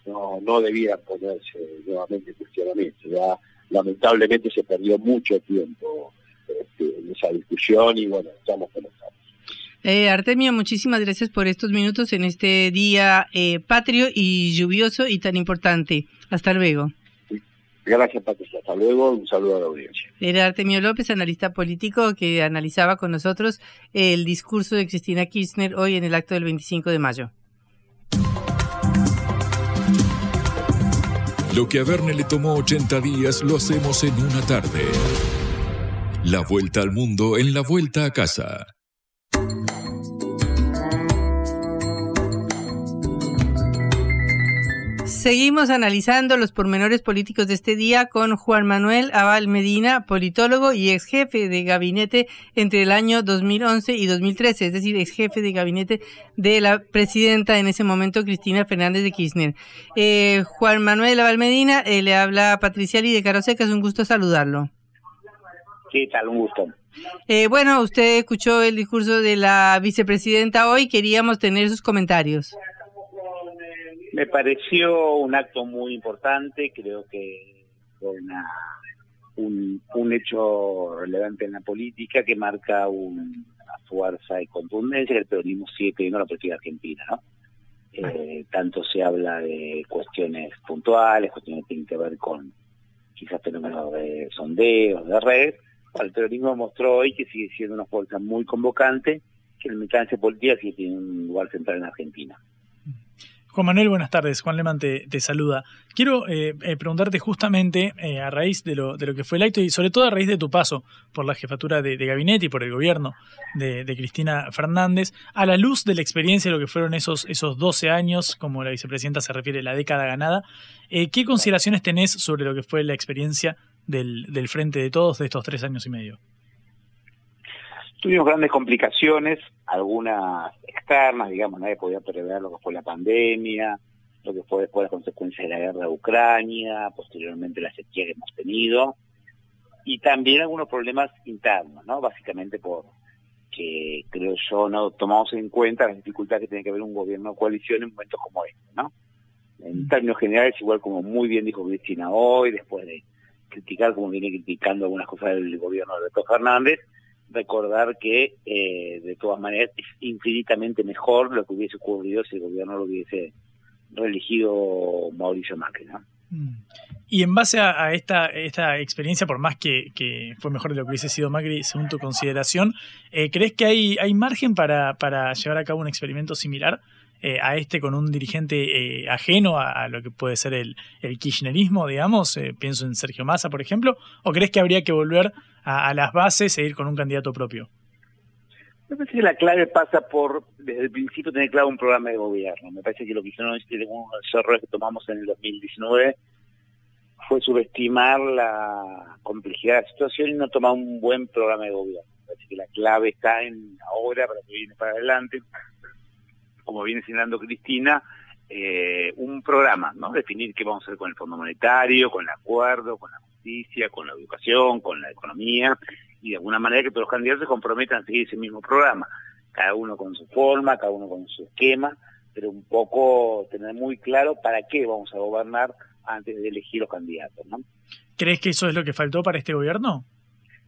[0.05, 3.09] no, no debieran ponerse nuevamente en cuestionamiento.
[3.09, 3.39] Ya
[3.73, 6.13] lamentablemente se perdió mucho tiempo
[6.47, 8.83] este, en esa discusión y bueno, estamos con
[9.85, 15.19] eh, Artemio, muchísimas gracias por estos minutos en este día eh, patrio y lluvioso y
[15.19, 16.05] tan importante.
[16.29, 16.89] Hasta luego.
[17.85, 18.59] Gracias, Patricia.
[18.59, 19.11] Hasta luego.
[19.11, 20.09] Un saludo a la audiencia.
[20.21, 23.59] Era Artemio López, analista político, que analizaba con nosotros
[23.91, 27.31] el discurso de Cristina Kirchner hoy en el acto del 25 de mayo.
[31.55, 34.85] Lo que a Verne le tomó 80 días lo hacemos en una tarde.
[36.23, 38.65] La vuelta al mundo en la vuelta a casa.
[45.23, 50.89] Seguimos analizando los pormenores políticos de este día con Juan Manuel Aval Medina, politólogo y
[50.89, 55.53] ex jefe de gabinete entre el año 2011 y 2013, es decir, ex jefe de
[55.53, 56.01] gabinete
[56.35, 59.55] de la presidenta en ese momento, Cristina Fernández de Kirchner.
[59.95, 64.03] Eh, Juan Manuel Aval Medina, eh, le habla Patricia Lee de Caroseca, es un gusto
[64.03, 64.71] saludarlo.
[65.89, 66.27] ¿Qué tal?
[66.27, 66.67] Un gusto.
[67.29, 72.57] Eh, bueno, usted escuchó el discurso de la vicepresidenta hoy, queríamos tener sus comentarios.
[74.13, 77.65] Me pareció un acto muy importante, creo que
[77.99, 78.45] fue una,
[79.37, 83.23] un, un hecho relevante en la política que marca una
[83.87, 87.19] fuerza y contundencia que el peronismo sigue teniendo la política argentina, ¿no?
[87.91, 92.53] Eh, tanto se habla de cuestiones puntuales, cuestiones que tienen que ver con
[93.15, 95.55] quizás fenómenos de sondeos, de red.
[95.99, 99.23] El peronismo mostró hoy que sigue siendo una fuerza muy convocante,
[99.59, 102.37] que la militancia política sigue tiene un lugar central en Argentina.
[103.53, 104.41] Juan Manuel, buenas tardes.
[104.41, 105.63] Juan Leman te, saluda.
[105.93, 109.43] Quiero eh, eh, preguntarte justamente eh, a raíz de lo, de lo que fue el
[109.43, 112.49] acto y sobre todo a raíz de tu paso por la jefatura de, gabinete y
[112.49, 113.13] por el gobierno
[113.53, 117.59] de, Cristina Fernández, a la luz de la experiencia de lo que fueron esos, esos
[117.59, 120.41] 12 años, como la vicepresidenta se refiere, la década ganada,
[120.89, 125.25] ¿qué consideraciones tenés sobre lo que fue la experiencia del, del Frente de Todos de
[125.25, 126.19] estos tres años y medio?
[128.03, 133.79] Tuvimos grandes complicaciones, algunas externas, digamos, nadie podía prever lo que fue la pandemia,
[134.25, 138.11] lo que fue después las consecuencias de la guerra de Ucrania, posteriormente la sequía que
[138.11, 138.97] hemos tenido,
[139.85, 142.01] y también algunos problemas internos, ¿no?
[142.01, 142.83] Básicamente por
[143.49, 147.29] que creo yo no tomamos en cuenta las dificultades que tiene que haber un gobierno
[147.31, 148.91] de coalición en momentos como este, ¿no?
[149.59, 153.01] En términos generales, igual como muy bien dijo Cristina hoy, después de
[153.47, 156.81] criticar como viene criticando algunas cosas del gobierno de Alberto Fernández,
[157.33, 162.43] recordar que eh, de todas maneras es infinitamente mejor lo que hubiese ocurrido si el
[162.43, 163.33] gobierno lo hubiese
[163.91, 165.85] reelegido Mauricio Macri.
[165.85, 165.99] ¿no?
[166.29, 166.63] Mm.
[167.07, 169.91] Y en base a, esta, esta experiencia, por más que,
[170.39, 172.73] fue mejor de lo que hubiese sido Macri, según tu consideración,
[173.11, 176.81] eh, ¿crees que hay, hay margen para, para llevar a cabo un experimento similar?
[177.25, 181.87] Eh, a este con un dirigente ajeno a, lo que puede ser el, el kirchnerismo,
[181.87, 185.31] digamos, pienso en Sergio Massa, por ejemplo, o crees que habría que volver
[185.63, 187.69] a, las bases e ir con un candidato propio?
[188.89, 192.17] Me parece que la clave pasa por, desde el principio, tener claro un programa de
[192.17, 192.71] gobierno.
[192.71, 196.15] Me parece que lo que hicieron uno de los errores que tomamos en el 2019
[197.27, 202.11] fue subestimar la complejidad de la situación y no tomar un buen programa de gobierno.
[202.19, 205.39] Me parece que la clave está en ahora, para que viene para adelante,
[206.63, 208.03] como viene señalando Cristina,
[208.49, 210.11] eh, un programa, ¿no?
[210.11, 213.19] Definir qué vamos a hacer con el Fondo Monetario, con el acuerdo, con la
[213.91, 215.77] con la educación, con la economía,
[216.21, 219.07] y de alguna manera que todos los candidatos se comprometan a seguir ese mismo programa,
[219.51, 221.97] cada uno con su forma, cada uno con su esquema,
[222.33, 225.73] pero un poco tener muy claro para qué vamos a gobernar
[226.05, 227.45] antes de elegir los candidatos.
[227.47, 227.57] ¿no?
[228.15, 230.05] ¿Crees que eso es lo que faltó para este gobierno?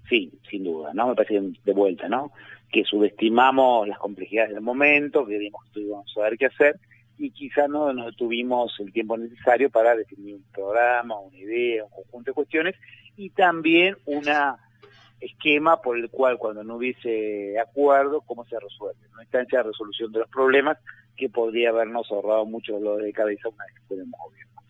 [0.09, 1.07] Sí, sin duda, ¿no?
[1.07, 2.31] Me parece de vuelta, ¿no?
[2.75, 6.77] Que subestimamos las complejidades del momento, que digamos que íbamos a saber qué hacer,
[7.17, 12.31] y quizá no, tuvimos el tiempo necesario para definir un programa, una idea, un conjunto
[12.31, 12.75] de cuestiones
[13.15, 14.25] y también un
[15.21, 20.11] esquema por el cual cuando no hubiese acuerdo, cómo se resuelve, una instancia de resolución
[20.11, 20.77] de los problemas
[21.15, 24.61] que podría habernos ahorrado mucho dolor de cabeza una vez que tenemos gobierno.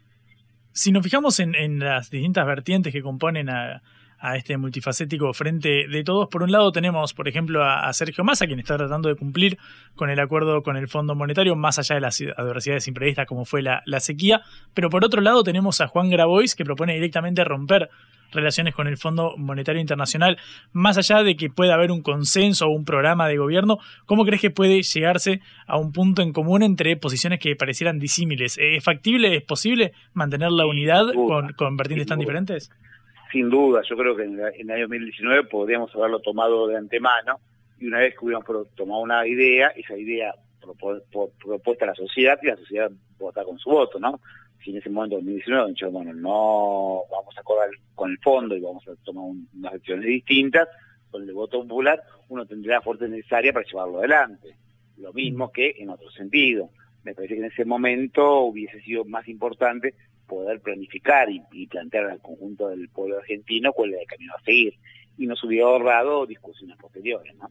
[0.74, 3.82] Si nos fijamos en, las distintas vertientes que componen a,
[4.26, 6.28] a este multifacético frente de todos.
[6.30, 9.58] Por un lado tenemos, por ejemplo, a, Sergio Massa, quien está tratando de cumplir
[9.94, 13.62] con el acuerdo con el Fondo Monetario, más allá de las adversidades imprevistas como fue
[13.62, 14.42] la, la sequía.
[14.74, 17.90] Pero por otro lado tenemos a Juan Grabois, que propone directamente romper
[18.32, 20.38] relaciones con el Fondo Monetario Internacional,
[20.74, 24.42] más allá de que pueda haber un consenso o un programa de gobierno, ¿cómo crees
[24.42, 28.58] que puede llegarse a un punto en común entre posiciones que parecieran disímiles?
[28.60, 32.72] ¿Es factible, es posible mantener la unidad con, con vertientes tan diferentes?
[33.32, 37.40] Sin duda, yo creo que en, el año 2019 podríamos haberlo tomado de antemano
[37.80, 40.34] y una vez que hubiéramos tomado una idea, esa idea
[41.44, 44.20] propuesta a la sociedad y la sociedad vota con su voto, ¿no?
[44.66, 48.56] si en ese momento, en 2019, dicho, bueno, no vamos a acordar con el fondo
[48.56, 50.68] y vamos a tomar unas acciones distintas,
[51.12, 54.56] con el voto popular uno tendría la fuerza necesaria para llevarlo adelante.
[54.98, 56.70] Lo mismo que en otro sentido.
[57.04, 59.94] Me parece que en ese momento hubiese sido más importante
[60.28, 64.76] poder planificar y, plantear al conjunto del pueblo argentino cuál era el camino a seguir.
[65.18, 67.50] Y nos hubiera ahorrado discusiones posteriores, ¿no?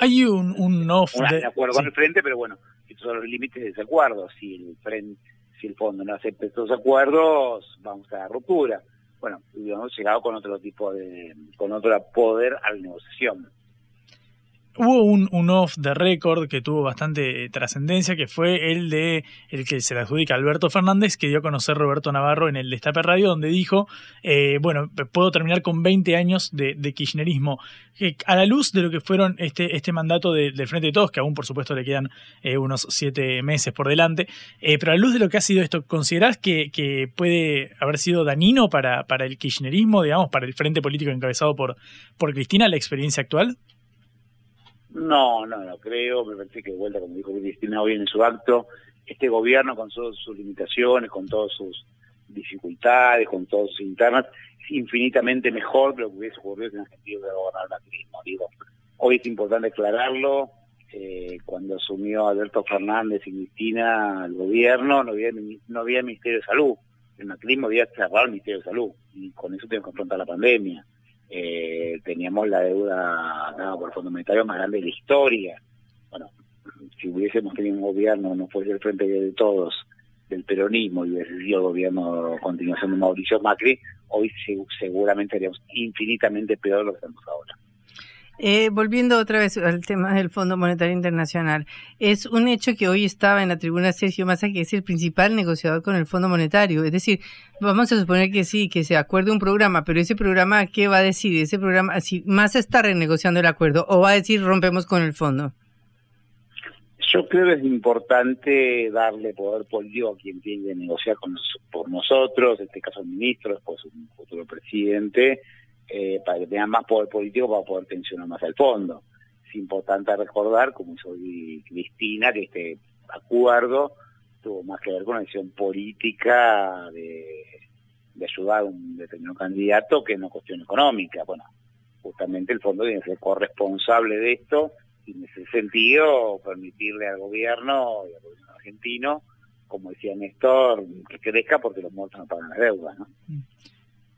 [0.00, 1.44] Hay un, un off de...
[1.44, 4.28] acuerdo con el frente, pero bueno, estos son los límites de ese acuerdo.
[4.38, 5.20] Si el frente
[5.60, 8.82] si el fondo no acepta estos acuerdos, vamos a la ruptura.
[9.20, 13.50] Bueno, hemos llegado con otro tipo de, con otro poder a la negociación.
[14.80, 19.66] Hubo un, off de récord que tuvo bastante eh, trascendencia, que fue el de el
[19.66, 23.02] que se le adjudica Alberto Fernández, que dio a conocer Roberto Navarro en el Destape
[23.02, 23.88] Radio, donde dijo,
[24.22, 27.58] eh, bueno, puedo terminar con 20 años de, kirchnerismo.
[28.26, 31.18] a la luz de lo que fueron este, este mandato del Frente de Todos, que
[31.18, 32.10] aún por supuesto le quedan
[32.44, 34.28] eh, unos siete meses por delante,
[34.60, 37.98] pero a la luz de lo que ha sido esto, ¿considerás que, que puede haber
[37.98, 41.76] sido dañino para, para el kirchnerismo, digamos, para el frente político encabezado por,
[42.16, 43.58] por Cristina, la experiencia actual?
[44.90, 46.24] No, no, no creo.
[46.24, 48.66] Me parece que de vuelta, como dijo Cristina hoy en su acto,
[49.06, 51.86] este gobierno con todas sus limitaciones, con todas sus
[52.28, 54.26] dificultades, con todas sus internas,
[54.62, 58.22] es infinitamente mejor de lo que hubiese ocurrido en Argentina de gobernar el macrismo.
[58.24, 58.50] Digo,
[58.98, 60.50] hoy es importante aclararlo.
[60.90, 65.30] Eh, cuando asumió Alberto Fernández y Cristina el gobierno, no había,
[65.68, 66.74] no había Ministerio de Salud.
[67.18, 70.26] El macrismo había cerrado el Ministerio de Salud y con eso tenemos que afrontar la
[70.26, 70.86] pandemia
[71.30, 75.62] eh, teníamos la deuda dada por el Fondo Monetario más grande de la historia.
[76.10, 76.30] Bueno,
[77.00, 79.74] si hubiésemos tenido un gobierno, no fuese el frente de todos,
[80.28, 84.30] del peronismo y hubiese sido gobierno continuación de Mauricio Macri, hoy
[84.78, 87.58] seguramente seríamos infinitamente peor de lo que estamos ahora.
[88.40, 91.66] Eh, volviendo otra vez al tema del Fondo Monetario Internacional,
[91.98, 95.34] es un hecho que hoy estaba en la tribuna Sergio Massa, que es el principal
[95.34, 96.84] negociador con el Fondo Monetario.
[96.84, 97.18] Es decir,
[97.60, 100.98] vamos a suponer que sí, que se acuerde un programa, pero ese programa, ¿qué va
[100.98, 101.36] a decir?
[101.42, 105.14] Ese programa, si Massa está renegociando el acuerdo, o va a decir rompemos con el
[105.14, 105.52] fondo.
[107.12, 111.34] Yo creo que es importante darle poder político a quien tiene que negociar con
[111.72, 115.40] por nosotros, en este caso el ministro, después un futuro presidente,
[115.88, 119.02] eh, para que tengan más poder político para poder tensionar más al fondo.
[119.48, 121.14] Es importante recordar, como hizo
[121.66, 123.94] Cristina, que este acuerdo
[124.42, 127.44] tuvo más que ver con la decisión política de,
[128.22, 131.24] ayudar a un determinado candidato que no cuestión económica.
[131.24, 131.44] Bueno,
[132.02, 134.72] justamente el fondo tiene que ser corresponsable de esto
[135.06, 139.22] y en ese sentido permitirle al gobierno y al gobierno argentino,
[139.66, 142.94] como decía Néstor, que crezca porque los muertos no pagan la deuda.
[142.98, 143.06] ¿no?
[143.28, 143.42] Mm.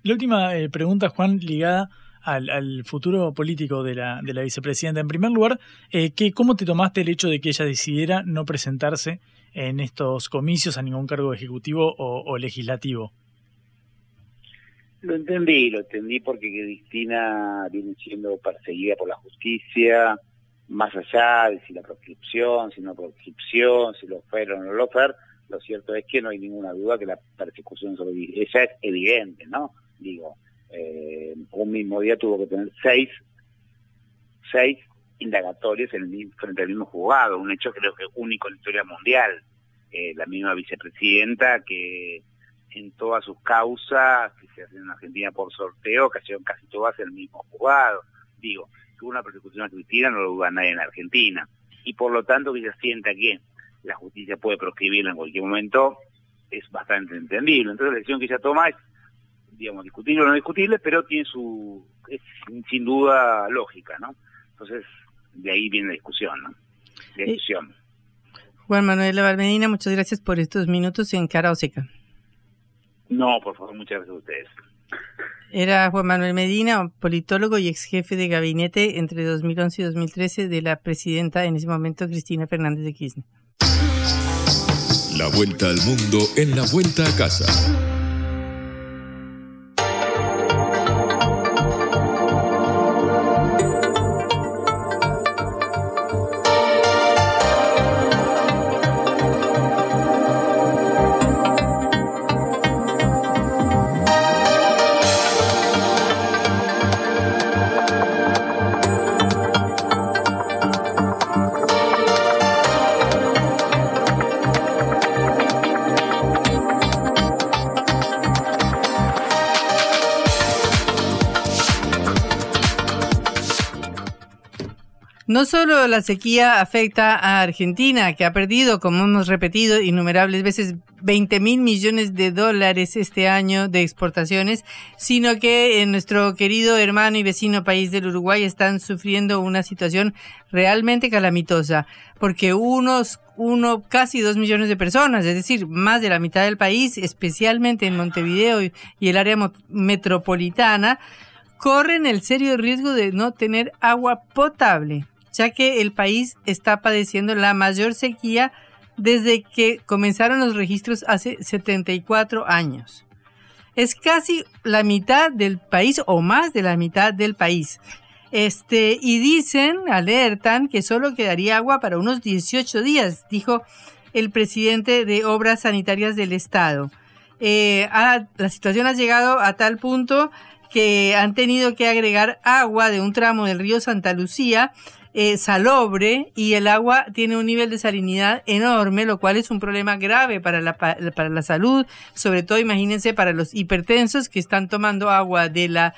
[0.02, 1.90] La última eh, pregunta, Juan, ligada
[2.22, 5.00] al, futuro político de la, de la, vicepresidenta.
[5.00, 5.58] En primer lugar,
[5.90, 9.20] eh, ¿cómo te tomaste el hecho de que ella decidiera no presentarse
[9.52, 13.12] en estos comicios a ningún cargo ejecutivo o, legislativo?
[15.02, 20.16] Lo entendí, lo entendí porque Cristina viene siendo perseguida por la justicia,
[20.68, 24.88] más allá de si la proscripción, si no proscripción, si lo fueron o no lo
[24.88, 25.16] fueron,
[25.48, 29.46] lo cierto es que no hay ninguna duda que la persecución sobre ella es evidente,
[29.46, 29.72] ¿no?
[30.00, 30.36] Digo,
[30.70, 33.08] eh, un mismo día tuvo que tener seis,
[34.50, 34.78] seis
[35.18, 38.84] indagatorios en el, frente al mismo juzgado, un hecho creo que único en la historia
[38.84, 39.42] mundial.
[39.92, 42.22] Eh, la misma vicepresidenta que
[42.70, 47.10] en todas sus causas que se hacen en Argentina por sorteo, cayeron casi todas el
[47.10, 48.02] mismo juzgado.
[48.38, 51.48] Digo, tuvo una persecución a Cristina, no lo duda nadie en Argentina.
[51.84, 53.40] Y por lo tanto que ella sienta que
[53.82, 55.98] la justicia puede proscribirlo en cualquier momento,
[56.50, 57.72] es bastante entendible.
[57.72, 58.76] Entonces la decisión que ella toma es
[59.60, 62.20] digamos, discutible o no discutible, pero tiene su, es
[62.70, 64.14] sin duda lógica, ¿no?
[64.52, 64.84] Entonces,
[65.34, 66.48] de ahí viene la discusión, ¿no?
[67.16, 67.74] La eh, discusión.
[68.66, 71.86] Juan Manuel Medina, muchas gracias por estos minutos en Cara o Seca.
[73.10, 74.48] No, por favor, muchas gracias a ustedes.
[75.52, 80.62] Era Juan Manuel Medina, politólogo y ex jefe de gabinete entre 2011 y 2013 de
[80.62, 83.26] la presidenta en ese momento, Cristina Fernández de Kirchner.
[85.18, 87.89] La vuelta al mundo en la vuelta a casa.
[125.60, 131.38] Solo la sequía afecta a Argentina, que ha perdido, como hemos repetido innumerables veces, 20
[131.38, 134.64] mil millones de dólares este año de exportaciones,
[134.96, 140.14] sino que en nuestro querido hermano y vecino país del Uruguay están sufriendo una situación
[140.50, 141.86] realmente calamitosa,
[142.18, 146.56] porque unos, uno, casi dos millones de personas, es decir, más de la mitad del
[146.56, 149.36] país, especialmente en Montevideo y el área
[149.68, 150.98] metropolitana,
[151.58, 157.34] corren el serio riesgo de no tener agua potable ya que el país está padeciendo
[157.34, 158.52] la mayor sequía
[158.96, 163.06] desde que comenzaron los registros hace 74 años.
[163.76, 167.80] Es casi la mitad del país o más de la mitad del país.
[168.30, 173.62] Este, y dicen, alertan que solo quedaría agua para unos 18 días, dijo
[174.12, 176.90] el presidente de Obras Sanitarias del Estado.
[177.40, 177.88] Eh,
[178.36, 180.30] la situación ha llegado a tal punto
[180.70, 184.72] que han tenido que agregar agua de un tramo del río Santa Lucía
[185.12, 189.58] eh, salobre y el agua tiene un nivel de salinidad enorme, lo cual es un
[189.58, 194.68] problema grave para la, para la salud, sobre todo imagínense para los hipertensos que están
[194.68, 195.94] tomando agua de la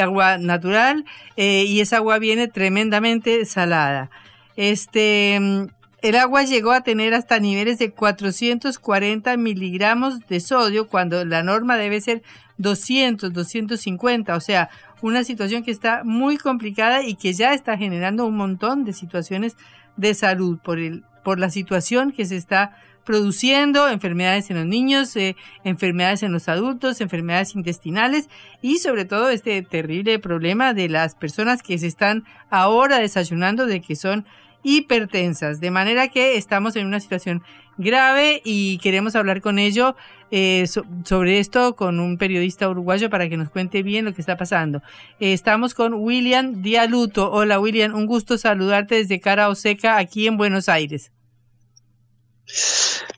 [0.00, 1.04] agua natural
[1.36, 4.10] eh, y esa agua viene tremendamente salada.
[4.56, 5.36] Este,
[6.02, 11.76] el agua llegó a tener hasta niveles de 440 miligramos de sodio cuando la norma
[11.76, 12.22] debe ser
[12.62, 14.70] 200, 250, o sea,
[15.02, 19.56] una situación que está muy complicada y que ya está generando un montón de situaciones
[19.96, 25.16] de salud por, el, por la situación que se está produciendo, enfermedades en los niños,
[25.16, 25.34] eh,
[25.64, 28.28] enfermedades en los adultos, enfermedades intestinales
[28.60, 33.80] y sobre todo este terrible problema de las personas que se están ahora desayunando de
[33.80, 34.24] que son
[34.62, 35.60] hipertensas.
[35.60, 37.42] De manera que estamos en una situación
[37.78, 39.96] grave y queremos hablar con ello
[40.30, 40.66] eh,
[41.04, 44.82] sobre esto con un periodista uruguayo para que nos cuente bien lo que está pasando.
[45.20, 47.30] Eh, estamos con William Dialuto.
[47.30, 51.12] Hola William, un gusto saludarte desde Cara Oseca aquí en Buenos Aires.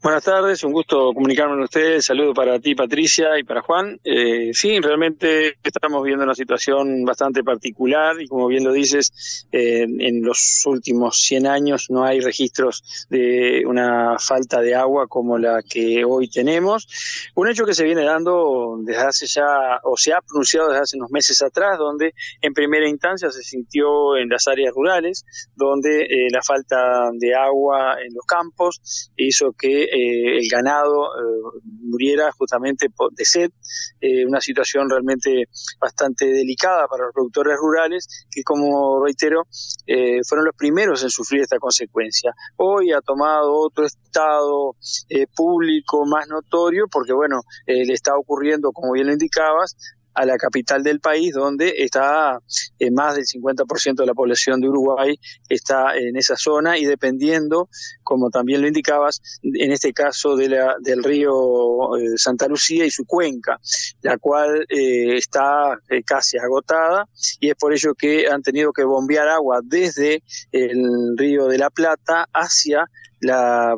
[0.01, 2.05] Buenas tardes, un gusto comunicarme con ustedes.
[2.05, 3.99] Saludo para ti, Patricia, y para Juan.
[4.05, 9.83] Eh, sí, realmente estamos viendo una situación bastante particular y como bien lo dices, eh,
[9.83, 15.63] en los últimos 100 años no hay registros de una falta de agua como la
[15.63, 16.87] que hoy tenemos.
[17.35, 20.97] Un hecho que se viene dando desde hace ya, o se ha pronunciado desde hace
[20.99, 25.25] unos meses atrás, donde en primera instancia se sintió en las áreas rurales,
[25.57, 31.61] donde eh, la falta de agua en los campos hizo que eh, el ganado eh,
[31.83, 33.51] muriera justamente de sed,
[34.01, 35.49] eh, una situación realmente
[35.81, 39.43] bastante delicada para los productores rurales que, como reitero,
[40.27, 42.33] fueron los primeros en sufrir esta consecuencia.
[42.57, 44.77] Hoy ha tomado otro estado
[45.35, 49.77] público más notorio porque, bueno, le está ocurriendo, como bien lo indicabas,
[50.15, 52.39] a la capital del país, donde está
[52.79, 57.69] eh, más del 50% de la población de Uruguay está en esa zona y dependiendo,
[58.03, 62.91] como también lo indicabas, en este caso de la, del río eh, Santa Lucía y
[62.91, 63.61] su cuenca,
[64.03, 67.09] la cual eh, está casi agotada
[67.41, 71.71] y es por ello que han tenido que bombear agua desde el río de la
[71.71, 72.89] Plata hacia
[73.25, 73.77] la,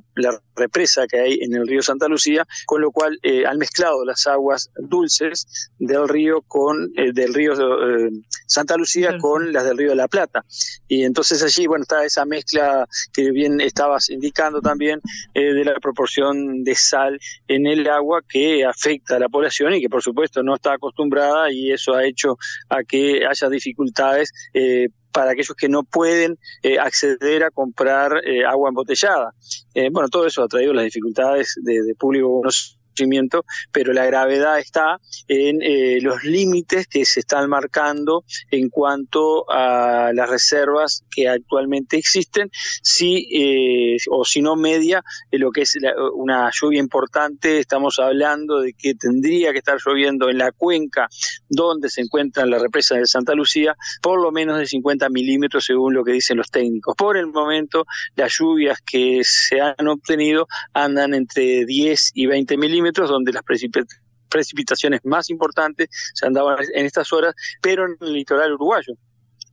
[0.59, 4.27] represa que hay en el río Santa Lucía, con lo cual eh, han mezclado las
[4.27, 8.09] aguas dulces del río con eh, del río eh,
[8.47, 10.47] Santa Lucía con las del río de la Plata.
[10.89, 15.01] Y entonces allí, bueno, está esa mezcla que bien estabas indicando también
[15.35, 17.19] de la proporción de sal
[17.49, 21.53] en el agua que afecta a la población y que por supuesto no está acostumbrada
[21.53, 22.39] y eso ha hecho
[22.71, 24.33] a que haya dificultades
[25.17, 29.33] para aquellos que no pueden eh, acceder a comprar eh, agua embotellada.
[29.73, 32.43] Eh, bueno, todo eso ha traído las dificultades de, de público
[33.73, 40.13] pero la gravedad está en eh, los límites que se están marcando en cuanto a
[40.15, 42.51] las reservas que actualmente existen,
[42.83, 45.77] si eh, o si no media lo que es
[46.15, 51.09] una lluvia importante, estamos hablando de que tendría que estar lloviendo en la cuenca
[51.49, 55.95] donde se encuentra la represa de Santa Lucía, por lo menos de 50 milímetros según
[55.95, 56.95] lo que dicen los técnicos.
[56.97, 62.86] Por el momento, las lluvias que se han obtenido andan entre 10 y 20 milímetros
[62.93, 63.43] donde las
[64.29, 68.95] precipitaciones más importantes se han dado en estas horas, pero en el litoral uruguayo.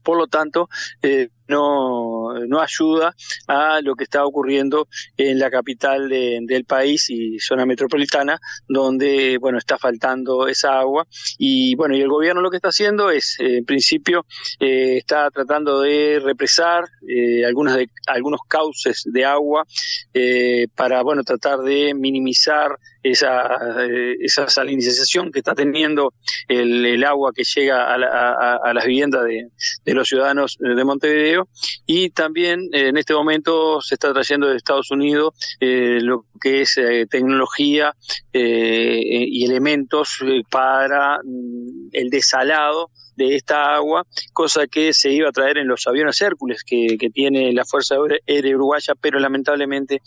[0.02, 0.68] Por lo tanto,
[1.02, 3.14] eh, no, no ayuda
[3.46, 8.38] a lo que está ocurriendo en la capital del país y zona metropolitana,
[8.68, 11.06] donde bueno está faltando esa agua.
[11.38, 14.26] Y bueno, y el gobierno lo que está haciendo es, eh, en principio,
[14.60, 19.64] eh, está tratando de represar eh, algunas de, algunos cauces de agua
[20.74, 23.58] para bueno tratar de minimizar esa,
[24.20, 26.14] esa salinización que está teniendo
[26.48, 29.48] el, agua que llega a, a las viviendas de,
[29.84, 31.33] de los ciudadanos de Montevideo
[31.86, 36.62] y también eh, en este momento se está trayendo de Estados Unidos eh, lo que
[36.62, 37.94] es eh, tecnología
[38.32, 40.18] y elementos
[40.50, 45.86] para mm, el desalado de esta agua, cosa que se iba a traer en los
[45.86, 47.96] aviones Hércules que, que tiene la Fuerza
[48.26, 50.00] Aérea Uruguaya, pero lamentablemente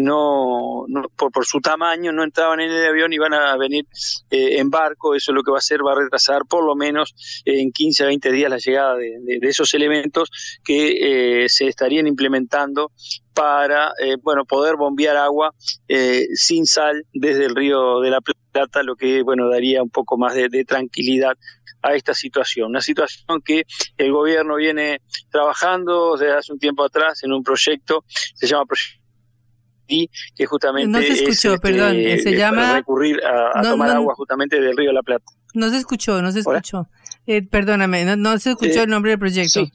[0.00, 0.86] no,
[1.16, 3.86] por, por, su tamaño no entraban en el avión y van a venir
[4.30, 7.14] eh, en barco, eso lo que va a hacer va a retrasar por lo menos
[7.44, 10.30] en 15 a 20 días la llegada de, esos elementos
[10.64, 12.90] que eh, se estarían implementando
[13.34, 15.52] para eh, bueno poder bombear agua
[15.88, 18.20] eh, sin sal desde el río de la
[18.52, 21.36] Plata, lo que bueno daría un poco más de tranquilidad
[21.84, 22.70] a esta situación.
[22.70, 23.64] Una situación que
[23.96, 29.04] el gobierno viene trabajando desde hace un tiempo atrás en un proyecto, se llama Proyecto
[30.34, 33.88] que justamente no se escuchó, es, perdón, este, se llama recurrir a, a no, tomar
[33.90, 35.24] no, agua justamente del río de la Plata.
[35.52, 36.88] No se escuchó, no se escuchó.
[37.26, 39.60] Eh, perdóname, no, no, se escuchó Eh, el nombre del proyecto.
[39.60, 39.72] sí.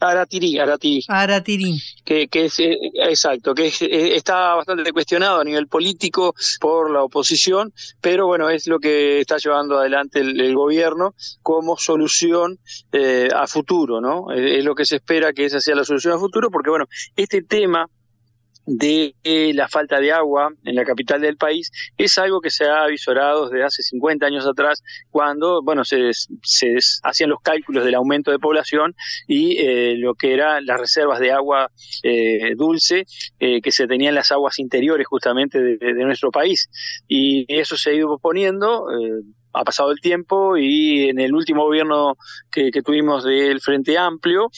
[0.00, 1.04] Aratirí, Aratirí.
[1.08, 1.80] Aratirí.
[2.04, 6.90] Que, que es, eh, exacto, que es, eh, está bastante cuestionado a nivel político por
[6.90, 12.58] la oposición, pero bueno, es lo que está llevando adelante el, el gobierno como solución
[12.92, 14.32] eh, a futuro, ¿no?
[14.32, 16.86] Eh, es lo que se espera que esa sea la solución a futuro, porque bueno,
[17.16, 17.88] este tema
[18.66, 22.64] de eh, la falta de agua en la capital del país es algo que se
[22.64, 26.10] ha avisorado desde hace 50 años atrás cuando bueno se,
[26.42, 28.94] se hacían los cálculos del aumento de población
[29.26, 31.70] y eh, lo que eran las reservas de agua
[32.02, 33.06] eh, dulce
[33.38, 36.68] eh, que se tenían en las aguas interiores justamente de, nuestro país.
[37.08, 39.22] Y eso se ha ido posponiendo eh,
[39.54, 42.16] ha pasado el tiempo y en el último gobierno
[42.50, 44.50] que, que tuvimos del Frente Amplio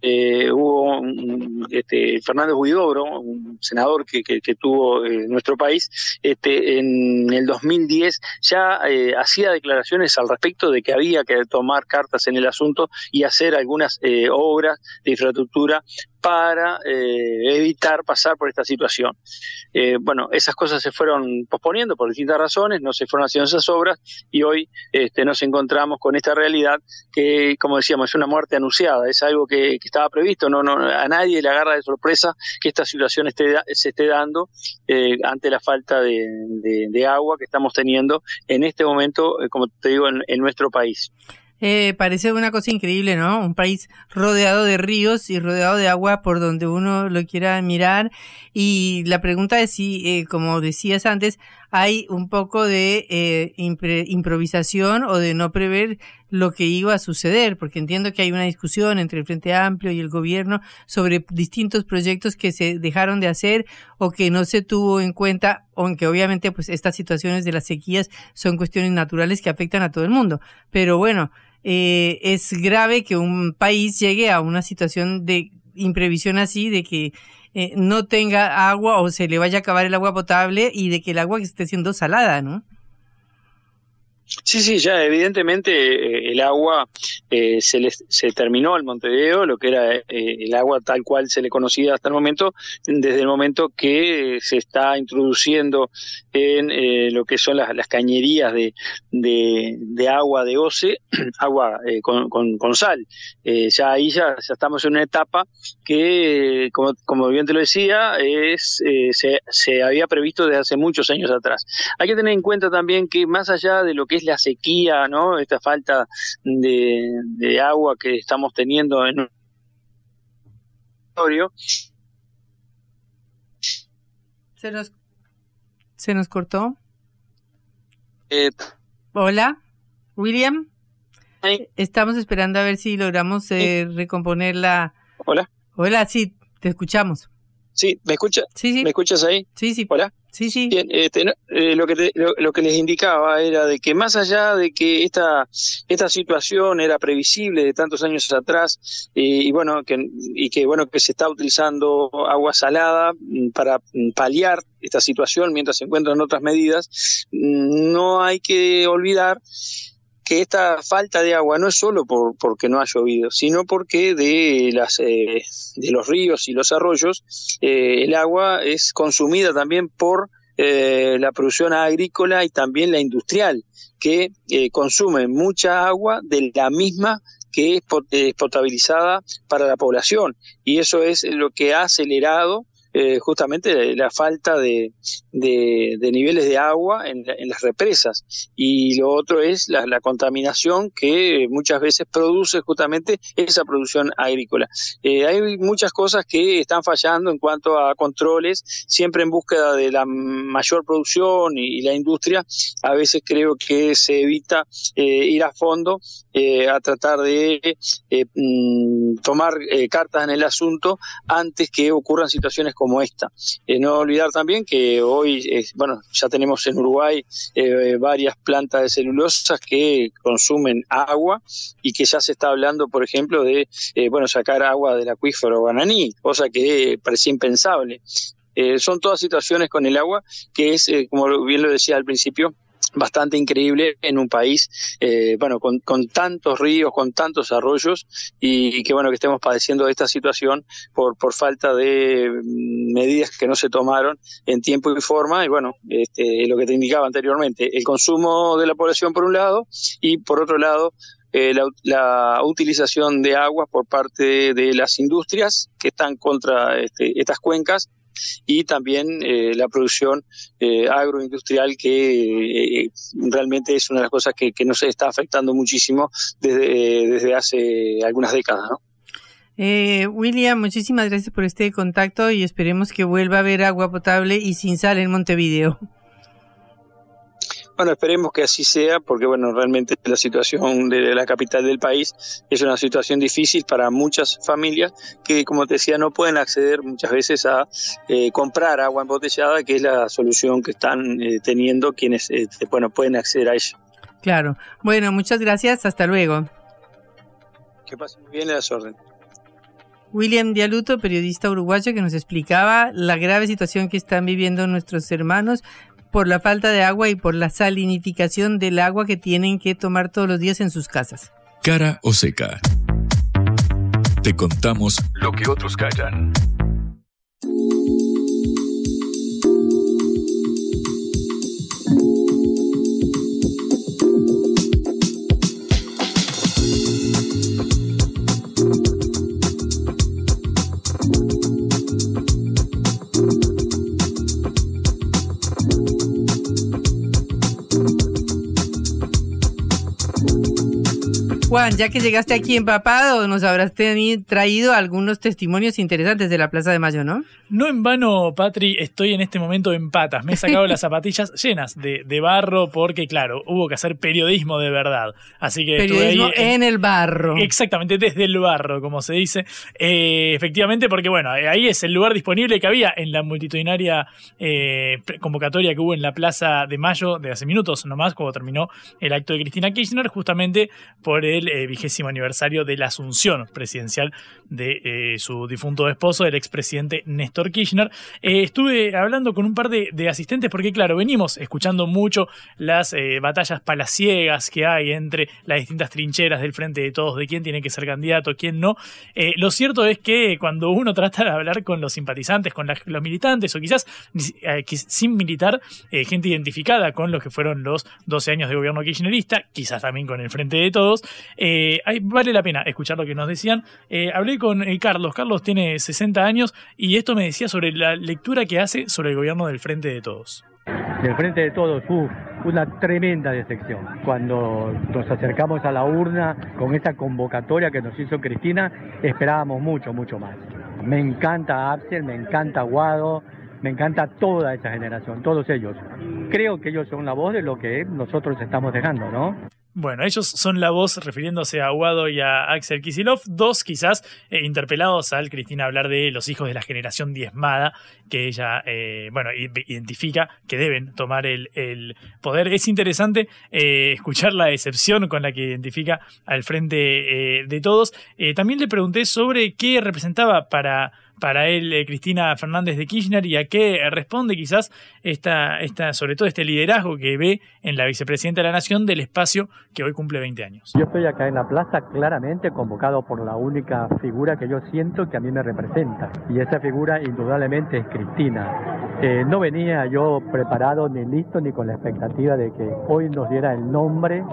[0.00, 6.78] eh, hubo un, este, Fernández Huidobro, un senador que, que, tuvo eh, nuestro país, este,
[6.78, 12.26] en el 2010 ya eh, hacía declaraciones al respecto de que había que tomar cartas
[12.26, 15.82] en el asunto y hacer algunas eh, obras de infraestructura
[16.20, 19.12] para eh, evitar pasar por esta situación.
[19.72, 23.68] Eh, bueno, esas cosas se fueron posponiendo por distintas razones, no se fueron haciendo esas
[23.68, 23.98] obras
[24.30, 26.78] y hoy este, nos encontramos con esta realidad
[27.12, 30.72] que, como decíamos, es una muerte anunciada, es algo que, que estaba previsto, no, no,
[30.72, 34.48] a nadie le agarra de sorpresa que esta situación esté, se esté dando
[34.86, 36.26] eh, ante la falta de,
[36.90, 40.70] de, agua que estamos teniendo en este momento, eh, como te digo, en, en nuestro
[40.70, 41.12] país.
[41.60, 43.40] Eh, parece una cosa increíble, ¿no?
[43.40, 48.10] Un país rodeado de ríos y rodeado de agua por donde uno lo quiera mirar.
[48.52, 51.38] Y la pregunta es si, eh, como decías antes,
[51.70, 55.98] hay un poco de eh, improvisación o de no prever
[56.30, 59.92] lo que iba a suceder, porque entiendo que hay una discusión entre el Frente Amplio
[59.92, 64.62] y el gobierno sobre distintos proyectos que se dejaron de hacer o que no se
[64.62, 69.50] tuvo en cuenta, aunque obviamente pues estas situaciones de las sequías son cuestiones naturales que
[69.50, 70.40] afectan a todo el mundo.
[70.70, 71.30] Pero bueno,
[71.64, 77.12] eh, es grave que un país llegue a una situación de imprevisión así, de que
[77.54, 81.00] eh, no tenga agua o se le vaya a acabar el agua potable y de
[81.00, 82.64] que el agua esté siendo salada, ¿no?
[84.44, 86.86] Sí, sí, ya evidentemente eh, el agua
[87.30, 91.30] eh, se, le, se terminó al Montevideo, lo que era eh, el agua tal cual
[91.30, 92.52] se le conocía hasta el momento,
[92.86, 95.90] desde el momento que se está introduciendo
[96.32, 98.74] en eh, lo que son las, las cañerías de,
[99.10, 100.98] de, de, agua de OCE,
[101.38, 103.06] agua eh, con, con, con, sal.
[103.44, 105.44] ya ahí ya, ya, estamos en una etapa
[105.86, 111.08] que, como, como bien te lo decía, es, se, se había previsto desde hace muchos
[111.08, 111.64] años atrás.
[111.98, 115.08] Hay que tener en cuenta también que más allá de lo que es la sequía,
[115.08, 115.38] ¿no?
[115.38, 116.06] Esta falta
[116.44, 119.28] de, de agua que estamos teniendo en un
[121.14, 121.52] territorio.
[124.56, 124.92] Se nos,
[125.96, 126.76] se nos cortó.
[128.30, 128.50] Eh,
[129.12, 129.62] Hola,
[130.16, 130.68] William.
[131.76, 134.94] Estamos esperando a ver si logramos eh, recomponer la.
[135.24, 135.48] Hola.
[135.76, 137.30] Hola, sí, te escuchamos.
[137.72, 138.42] Sí, ¿me escucha?
[138.54, 138.82] Sí, sí.
[138.82, 139.46] ¿Me escuchas ahí?
[139.54, 139.86] Sí, sí.
[139.88, 140.12] Hola.
[140.30, 140.68] Sí, sí.
[140.68, 144.54] Bien, este, eh, lo, que te, lo, que les indicaba era de que más allá
[144.54, 149.96] de que esta, situación era previsible de tantos años atrás eh, y bueno que,
[150.34, 153.80] y que bueno que se está utilizando agua salada mm, para
[154.14, 159.40] paliar esta situación mientras se encuentran otras medidas, mm, no hay que olvidar
[160.28, 164.14] que esta falta de agua no es solo por, porque no ha llovido, sino porque
[164.14, 165.42] de, las, eh,
[165.74, 167.24] de los ríos y los arroyos
[167.62, 173.64] eh, el agua es consumida también por eh, la producción agrícola y también la industrial,
[173.98, 180.36] que eh, consume mucha agua de la misma que es potabilizada para la población.
[180.62, 182.66] Y eso es lo que ha acelerado
[183.00, 184.92] eh, justamente la falta de,
[185.30, 192.08] niveles de agua en, las represas y lo otro es la, contaminación que muchas veces
[192.10, 194.68] produce justamente esa producción agrícola.
[195.04, 199.92] Eh, hay muchas cosas que están fallando en cuanto a controles, siempre en búsqueda de
[199.92, 202.44] la mayor producción y, la industria.
[202.82, 204.64] A veces creo que se evita
[204.96, 206.00] eh, ir a fondo
[206.72, 207.76] a tratar de
[208.34, 209.54] mm, tomar
[209.90, 213.30] cartas en el asunto antes que ocurran situaciones como esta.
[213.66, 217.24] Eh, no olvidar también que hoy, eh, bueno, ya tenemos en Uruguay
[217.54, 221.42] eh, varias plantas de celulosas que consumen agua
[221.82, 223.68] y que ya se está hablando, por ejemplo, de,
[224.10, 228.00] bueno, sacar agua del acuífero Guananí, cosa que parecía impensable.
[228.78, 230.22] son todas situaciones con el agua
[230.54, 232.54] que es, como bien lo decía al principio,
[232.94, 238.06] bastante increíble en un país, eh, bueno, con, tantos ríos, con tantos arroyos
[238.40, 240.64] y, que bueno que estemos padeciendo esta situación
[240.94, 245.48] por, por falta de mm, medidas que no se tomaron en tiempo y forma y
[245.48, 249.66] bueno, este, lo que te indicaba anteriormente, el consumo de la población por un lado
[250.00, 250.92] y por otro lado
[251.32, 251.52] eh,
[251.82, 257.90] la, utilización de agua por parte de las industrias que están contra este, estas cuencas
[258.46, 260.24] y también eh, la producción
[260.60, 265.54] eh, agroindustrial que eh, realmente es una de las cosas que, que nos está afectando
[265.54, 266.10] muchísimo
[266.40, 268.64] desde, desde hace algunas décadas.
[268.70, 268.80] ¿no?
[270.10, 274.54] William, muchísimas gracias por este contacto y esperemos que vuelva a haber agua potable y
[274.54, 275.78] sin sal en Montevideo.
[277.78, 282.42] Bueno, esperemos que así sea, porque bueno, realmente la situación de la capital del país
[282.50, 287.12] es una situación difícil para muchas familias que, como te decía, no pueden acceder muchas
[287.12, 287.68] veces a
[288.08, 292.90] eh, comprar agua embotellada, que es la solución que están eh, teniendo quienes, eh, bueno,
[292.90, 293.78] pueden acceder a ella.
[294.22, 294.56] Claro.
[294.82, 295.86] Bueno, muchas gracias.
[295.86, 296.48] Hasta luego.
[297.86, 299.00] Que pasen muy bien las órdenes.
[300.12, 305.62] William Dialuto, periodista uruguayo, que nos explicaba la grave situación que están viviendo nuestros hermanos
[306.10, 310.10] por la falta de agua y por la salinificación del agua que tienen que tomar
[310.10, 311.32] todos los días en sus casas.
[311.62, 312.60] Cara o seca.
[314.22, 316.32] Te contamos lo que otros callan.
[341.48, 346.72] Juan, ya que llegaste aquí empapado, nos habrás traído algunos testimonios interesantes de la Plaza
[346.72, 347.24] de Mayo, ¿no?
[347.48, 350.22] No en vano, Patri, estoy en este momento en patas.
[350.22, 354.70] Me he sacado las zapatillas llenas de, barro porque, claro, hubo que hacer periodismo de
[354.70, 355.14] verdad.
[355.40, 357.38] Así que periodismo en, el barro.
[357.38, 359.46] Exactamente, desde el barro, como se dice.
[359.78, 364.06] Eh, efectivamente, porque, bueno, ahí es el lugar disponible que había en la multitudinaria
[364.38, 368.68] eh, convocatoria que hubo en la Plaza de Mayo de hace minutos nomás, cuando terminó
[369.00, 370.68] el acto de Cristina Kirchner, justamente
[371.02, 374.12] por el el eh, vigésimo aniversario de la asunción presidencial
[374.48, 377.90] de eh, su difunto esposo, el expresidente Néstor Kirchner.
[378.22, 383.60] Eh, estuve hablando con un par de, asistentes porque, claro, venimos escuchando mucho las batallas
[383.60, 387.68] palaciegas que hay entre las distintas trincheras del frente de todos, de quién tiene que
[387.68, 388.76] ser candidato, quién no.
[389.36, 393.54] lo cierto es que cuando uno trata de hablar con los simpatizantes, con los militantes
[393.54, 393.86] o quizás
[394.64, 395.60] sin militar,
[395.90, 400.20] gente identificada con lo que fueron los 12 años de gobierno kirchnerista, quizás también con
[400.20, 401.02] el frente de todos,
[401.36, 403.64] eh, vale la pena escuchar lo que nos decían.
[403.88, 405.14] Eh, hablé con eh, Carlos.
[405.14, 409.16] Carlos tiene 60 años y esto me decía sobre la lectura que hace sobre el
[409.16, 410.44] gobierno del Frente de Todos.
[411.02, 412.08] Del Frente de Todos, fue
[412.44, 413.86] una tremenda decepción.
[414.04, 418.72] Cuando nos acercamos a la urna con esa convocatoria que nos hizo Cristina,
[419.02, 420.36] esperábamos mucho, mucho más.
[420.82, 423.22] Me encanta Axel, me encanta Guado,
[423.62, 425.76] me encanta toda esa generación, todos ellos.
[426.30, 429.36] Creo que ellos son la voz de lo que nosotros estamos dejando, ¿no?
[429.80, 434.44] Bueno, ellos son la voz refiriéndose a Aguado y a Axel Kisilov, dos quizás eh,
[434.44, 437.74] interpelados al Cristina hablar de los hijos de la generación diezmada,
[438.10, 442.48] que ella, eh, bueno, identifica que deben tomar el, poder.
[442.48, 447.92] Es interesante eh, escuchar la decepción con la que identifica al frente de todos.
[448.34, 450.90] también le pregunté sobre qué representaba para
[451.20, 454.70] para él eh, Cristina Fernández de Kirchner y a qué responde quizás
[455.02, 459.00] esta, esta, sobre todo este liderazgo que ve en la vicepresidenta de la Nación del
[459.00, 460.72] espacio que hoy cumple 20 años.
[460.76, 465.08] Yo estoy acá en la plaza claramente convocado por la única figura que yo siento
[465.08, 468.96] que a mí me representa y esa figura indudablemente es Cristina.
[469.00, 473.30] Eh, no venía yo preparado ni listo ni con la expectativa de que hoy nos
[473.30, 474.24] diera el nombre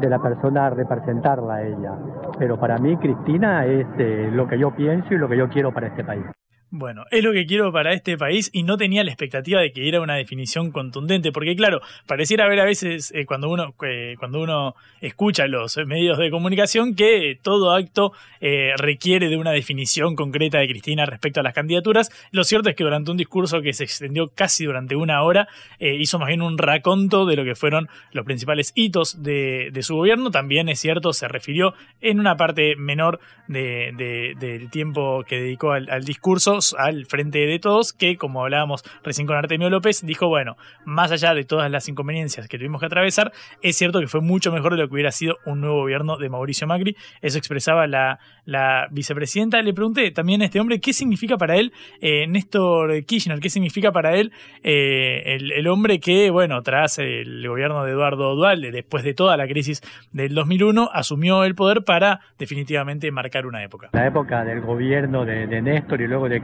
[0.00, 1.92] de la persona a representarla a ella.
[2.38, 5.72] Pero para mí Cristina es eh, lo que yo pienso y lo que yo quiero
[5.72, 6.24] para este país.
[6.72, 9.88] Bueno, es lo que quiero para este país y no tenía la expectativa de que
[9.88, 14.40] era una definición contundente, porque claro, pareciera haber a veces eh, cuando uno eh, cuando
[14.40, 20.58] uno escucha los medios de comunicación que todo acto eh, requiere de una definición concreta
[20.58, 22.08] de Cristina respecto a las candidaturas.
[22.30, 25.48] Lo cierto es que durante un discurso que se extendió casi durante una hora
[25.80, 30.30] hizo más bien un raconto de lo que fueron los principales hitos de, su gobierno.
[30.30, 33.18] También es cierto se refirió en una parte menor
[33.48, 39.36] del tiempo que dedicó al discurso al frente de todos, que como hablábamos recién con
[39.36, 43.32] Artemio López, dijo, bueno, más allá de todas las inconveniencias que tuvimos que atravesar,
[43.62, 46.28] es cierto que fue mucho mejor de lo que hubiera sido un nuevo gobierno de
[46.28, 46.96] Mauricio Macri.
[47.20, 49.62] Eso expresaba la, la vicepresidenta.
[49.62, 53.92] Le pregunté también a este hombre qué significa para él eh, Néstor Kirchner, qué significa
[53.92, 54.32] para él
[54.62, 59.46] eh, el, hombre que, bueno, tras el gobierno de Eduardo Dualde, después de toda la
[59.46, 59.82] crisis
[60.12, 63.90] del 2001, asumió el poder para definitivamente marcar una época.
[63.92, 66.40] La época del gobierno de, de Néstor y luego de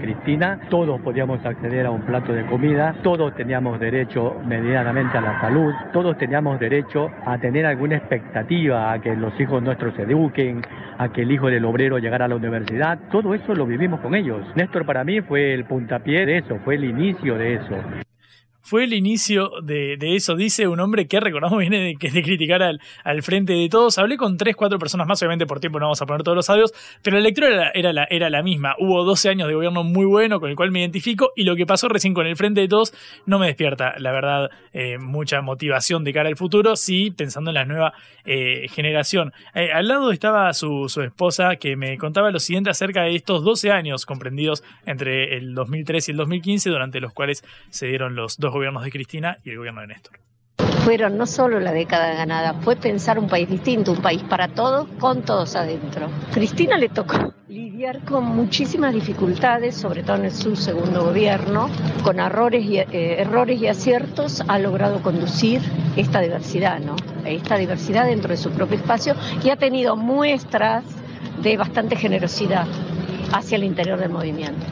[0.71, 5.73] Todos podíamos acceder a un plato de comida, todos teníamos derecho medianamente a la salud,
[5.93, 10.63] todos teníamos derecho a tener alguna expectativa, a que los hijos nuestros se eduquen,
[10.99, 14.15] a que el hijo del obrero llegara a la universidad, todo eso lo vivimos con
[14.15, 14.45] ellos.
[14.55, 17.77] Néstor para mí fue el puntapié de eso, fue el inicio de eso
[18.67, 22.81] fue el inicio de, eso, dice un hombre que recordamos viene de, de criticar al,
[23.05, 23.97] al, frente de todos.
[23.97, 26.51] Hablé con tres, cuatro personas más, obviamente por tiempo no vamos a poner todos los
[26.51, 28.75] audios, pero la lectura era, era, la, era la misma.
[28.81, 31.65] Hubo 12 años de gobierno muy bueno con el cual me identifico y lo que
[31.65, 32.93] pasó recién con el frente de todos
[33.25, 37.55] no me despierta, la verdad, eh, mucha motivación de cara al futuro, sí pensando en
[37.55, 37.93] la nueva
[38.25, 39.33] eh, generación.
[39.55, 43.45] Eh, al lado estaba su, su esposa que me contaba lo siguiente acerca de estos
[43.45, 48.39] 12 años comprendidos entre el 2003 y el 2015, durante los cuales se dieron los
[48.39, 50.19] dos gobiernos de Cristina y el gobierno de Néstor.
[50.85, 54.89] Fueron no solo la década ganada, fue pensar un país distinto, un país para todos,
[54.99, 56.09] con todos adentro.
[56.33, 61.69] Cristina le tocó lidiar con muchísimas dificultades, sobre todo en su segundo gobierno,
[62.03, 65.61] con errores y, eh, errores y aciertos, ha logrado conducir
[65.97, 66.97] esta diversidad, ¿no?
[67.25, 70.85] Esta diversidad dentro de su propio espacio y ha tenido muestras
[71.43, 72.67] de bastante generosidad
[73.33, 74.65] hacia el interior del movimiento.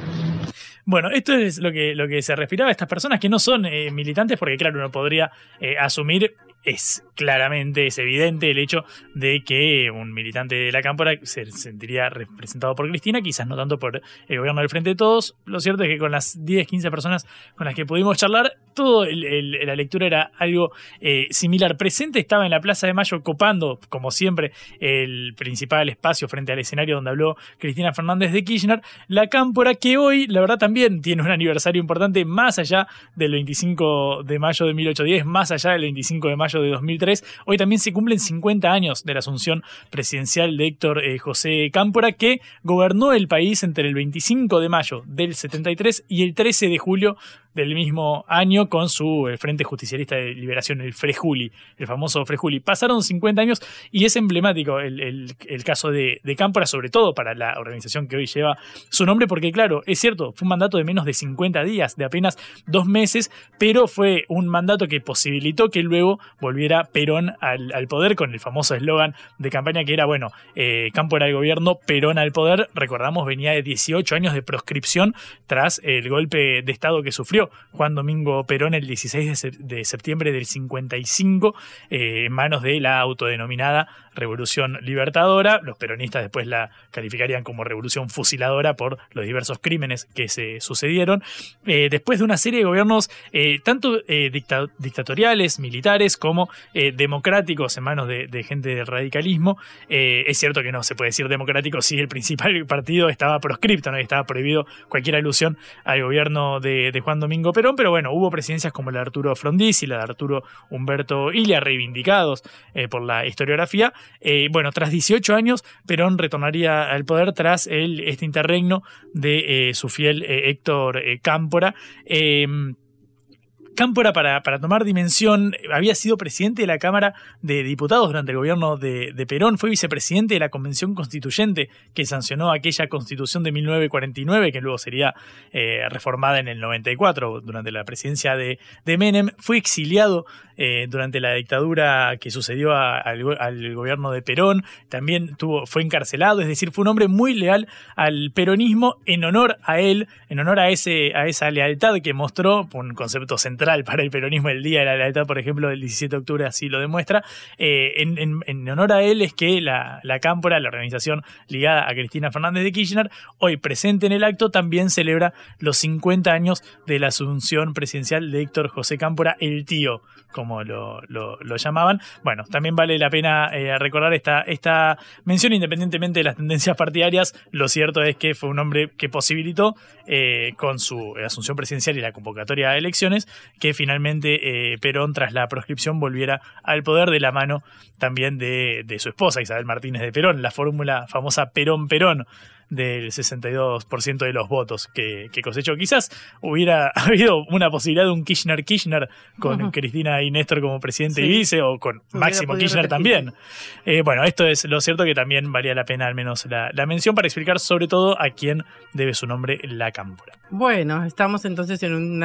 [0.86, 3.64] Bueno, esto es lo que, lo que se respiraba a estas personas que no son
[3.64, 5.30] eh, militantes, porque claro, uno podría
[5.60, 8.84] eh, asumir es claramente, es evidente el hecho
[9.14, 13.78] de que un militante de la Cámpora se sentiría representado por Cristina, quizás no tanto
[13.78, 15.36] por el gobierno del Frente de Todos.
[15.44, 19.06] Lo cierto es que con las 10, 15 personas con las que pudimos charlar, todo
[19.06, 21.76] la lectura era algo eh, similar.
[21.76, 26.58] Presente estaba en la Plaza de Mayo copando, como siempre, el principal espacio frente al
[26.58, 31.22] escenario donde habló Cristina Fernández de Kirchner, la Cámpora, que hoy, la verdad, también tiene
[31.22, 36.28] un aniversario importante más allá del 25 de mayo de 1810, más allá del 25
[36.28, 37.03] de mayo de 2003.
[37.46, 42.12] Hoy también se cumplen 50 años de la asunción presidencial de Héctor eh, José Cámpora,
[42.12, 46.78] que gobernó el país entre el 25 de mayo del 73 y el 13 de
[46.78, 47.16] julio
[47.54, 52.60] del mismo año con su el Frente Justicialista de Liberación, el Frejuli, el famoso Frejuli.
[52.60, 55.34] Pasaron 50 años y es emblemático el,
[55.64, 58.58] caso de, de, Cámpora, sobre todo para la organización que hoy lleva
[58.90, 62.04] su nombre, porque claro, es cierto, fue un mandato de menos de 50 días, de
[62.04, 62.36] apenas
[62.66, 68.32] dos meses, pero fue un mandato que posibilitó que luego volviera Perón al, poder con
[68.32, 72.68] el famoso eslogan de campaña que era, bueno, eh, Cámpora al gobierno, Perón al poder.
[72.74, 75.14] Recordamos, venía de 18 años de proscripción
[75.46, 80.46] tras el golpe de Estado que sufrió Juan Domingo Perón el 16 de septiembre del
[80.46, 81.54] 55
[81.90, 85.60] eh, en manos de la autodenominada Revolución Libertadora.
[85.62, 91.22] Los peronistas después la calificarían como revolución fusiladora por los diversos crímenes que se sucedieron.
[91.66, 94.00] Eh, después de una serie de gobiernos eh, tanto
[94.78, 99.58] dictatoriales, militares, como democráticos en manos de, gente del radicalismo.
[99.88, 103.96] es cierto que no se puede decir democrático si el principal partido estaba proscripto, ¿no?
[103.96, 108.72] estaba prohibido cualquier alusión al gobierno de, de Juan Domingo Perón, pero bueno, hubo presidencias
[108.72, 112.42] como la de Arturo Frondizi, la de Arturo Humberto Ilia, reivindicados
[112.74, 113.92] eh, por la historiografía.
[114.20, 118.82] Eh, bueno, tras 18 años, Perón retornaría al poder tras el, este interregno
[119.12, 121.74] de eh, su fiel Héctor Cámpora.
[123.74, 128.38] Cámpora, para, para, tomar dimensión, había sido presidente de la Cámara de Diputados durante el
[128.38, 134.52] gobierno de, Perón, fue vicepresidente de la Convención Constituyente que sancionó aquella constitución de 1949,
[134.52, 135.14] que luego sería
[135.52, 140.24] eh, reformada en el 94 durante la presidencia de, de Menem, fue exiliado
[140.56, 146.46] eh, durante la dictadura que sucedió al, gobierno de Perón, también tuvo, fue encarcelado, es
[146.46, 147.66] decir, fue un hombre muy leal
[147.96, 152.68] al peronismo en honor a él, en honor a, ese, a esa lealtad que mostró,
[152.72, 156.14] un concepto central para el peronismo el Día de la Lealtad, por ejemplo, del 17
[156.14, 157.24] de octubre así lo demuestra.
[157.58, 162.64] Eh, en, honor a él es que la, Cámpora, la organización ligada a Cristina Fernández
[162.64, 167.74] de Kirchner, hoy presente en el acto, también celebra los 50 años de la asunción
[167.74, 170.02] presidencial de Héctor José Cámpora, el tío,
[170.32, 172.00] como lo llamaban.
[172.22, 177.34] Bueno, también vale la pena eh, recordar esta, esta mención, independientemente de las tendencias partidarias.
[177.50, 179.74] Lo cierto es que fue un hombre que posibilitó,
[180.06, 183.26] eh, con su asunción presidencial y la convocatoria a elecciones,
[183.60, 187.62] que finalmente eh, Perón, tras la proscripción, volviera al poder de la mano
[187.98, 192.26] también de, de su esposa, Isabel Martínez de Perón, la fórmula famosa Perón-Perón
[192.70, 195.76] del 62% de los votos que, que cosechó.
[195.76, 199.70] Quizás hubiera habido una posibilidad de un Kirchner-Kirchner con.
[199.70, 201.26] Cristina y Néstor como presidente Sí.
[201.26, 203.32] y vice, o con Máximo Kirchner también.
[203.84, 206.86] Eh, bueno, esto es lo cierto que también valía la pena al menos la, la
[206.86, 210.32] mención para explicar sobre todo a quién debe su nombre la cámpora.
[210.50, 212.22] Bueno, estamos entonces en un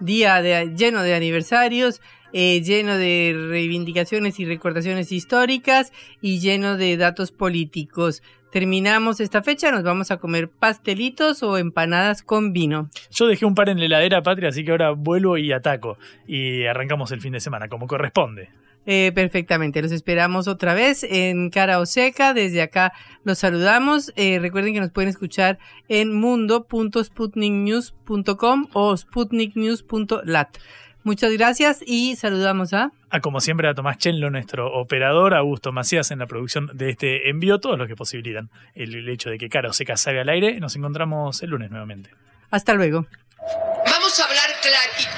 [0.00, 2.00] día de- lleno de aniversarios,
[2.32, 8.22] eh, lleno de reivindicaciones y recordaciones históricas y lleno de datos políticos.
[8.52, 12.88] Terminamos esta fecha, nos vamos a comer pastelitos o empanadas con vino.
[13.10, 15.98] Yo dejé un par en la heladera, Patria, así que ahora vuelvo y ataco.
[16.26, 18.48] Y arrancamos el fin de semana, como corresponde.
[18.90, 22.32] Eh, perfectamente, los esperamos otra vez en Cara o Seca.
[22.32, 24.14] Desde acá los saludamos.
[24.16, 25.58] Eh, recuerden que nos pueden escuchar
[25.88, 30.56] en mundo.sputniknews.com o sputniknews.lat.
[31.02, 32.90] Muchas gracias y saludamos a...
[33.10, 36.88] A como siempre a Tomás Chenlo, nuestro operador, a Augusto Macías en la producción de
[36.88, 40.22] este envío, todos los que posibilitan el, el hecho de que Cara o Seca salga
[40.22, 40.60] al aire.
[40.60, 42.08] Nos encontramos el lunes nuevamente.
[42.50, 43.04] Hasta luego.
[43.84, 45.17] Vamos a hablar clarito.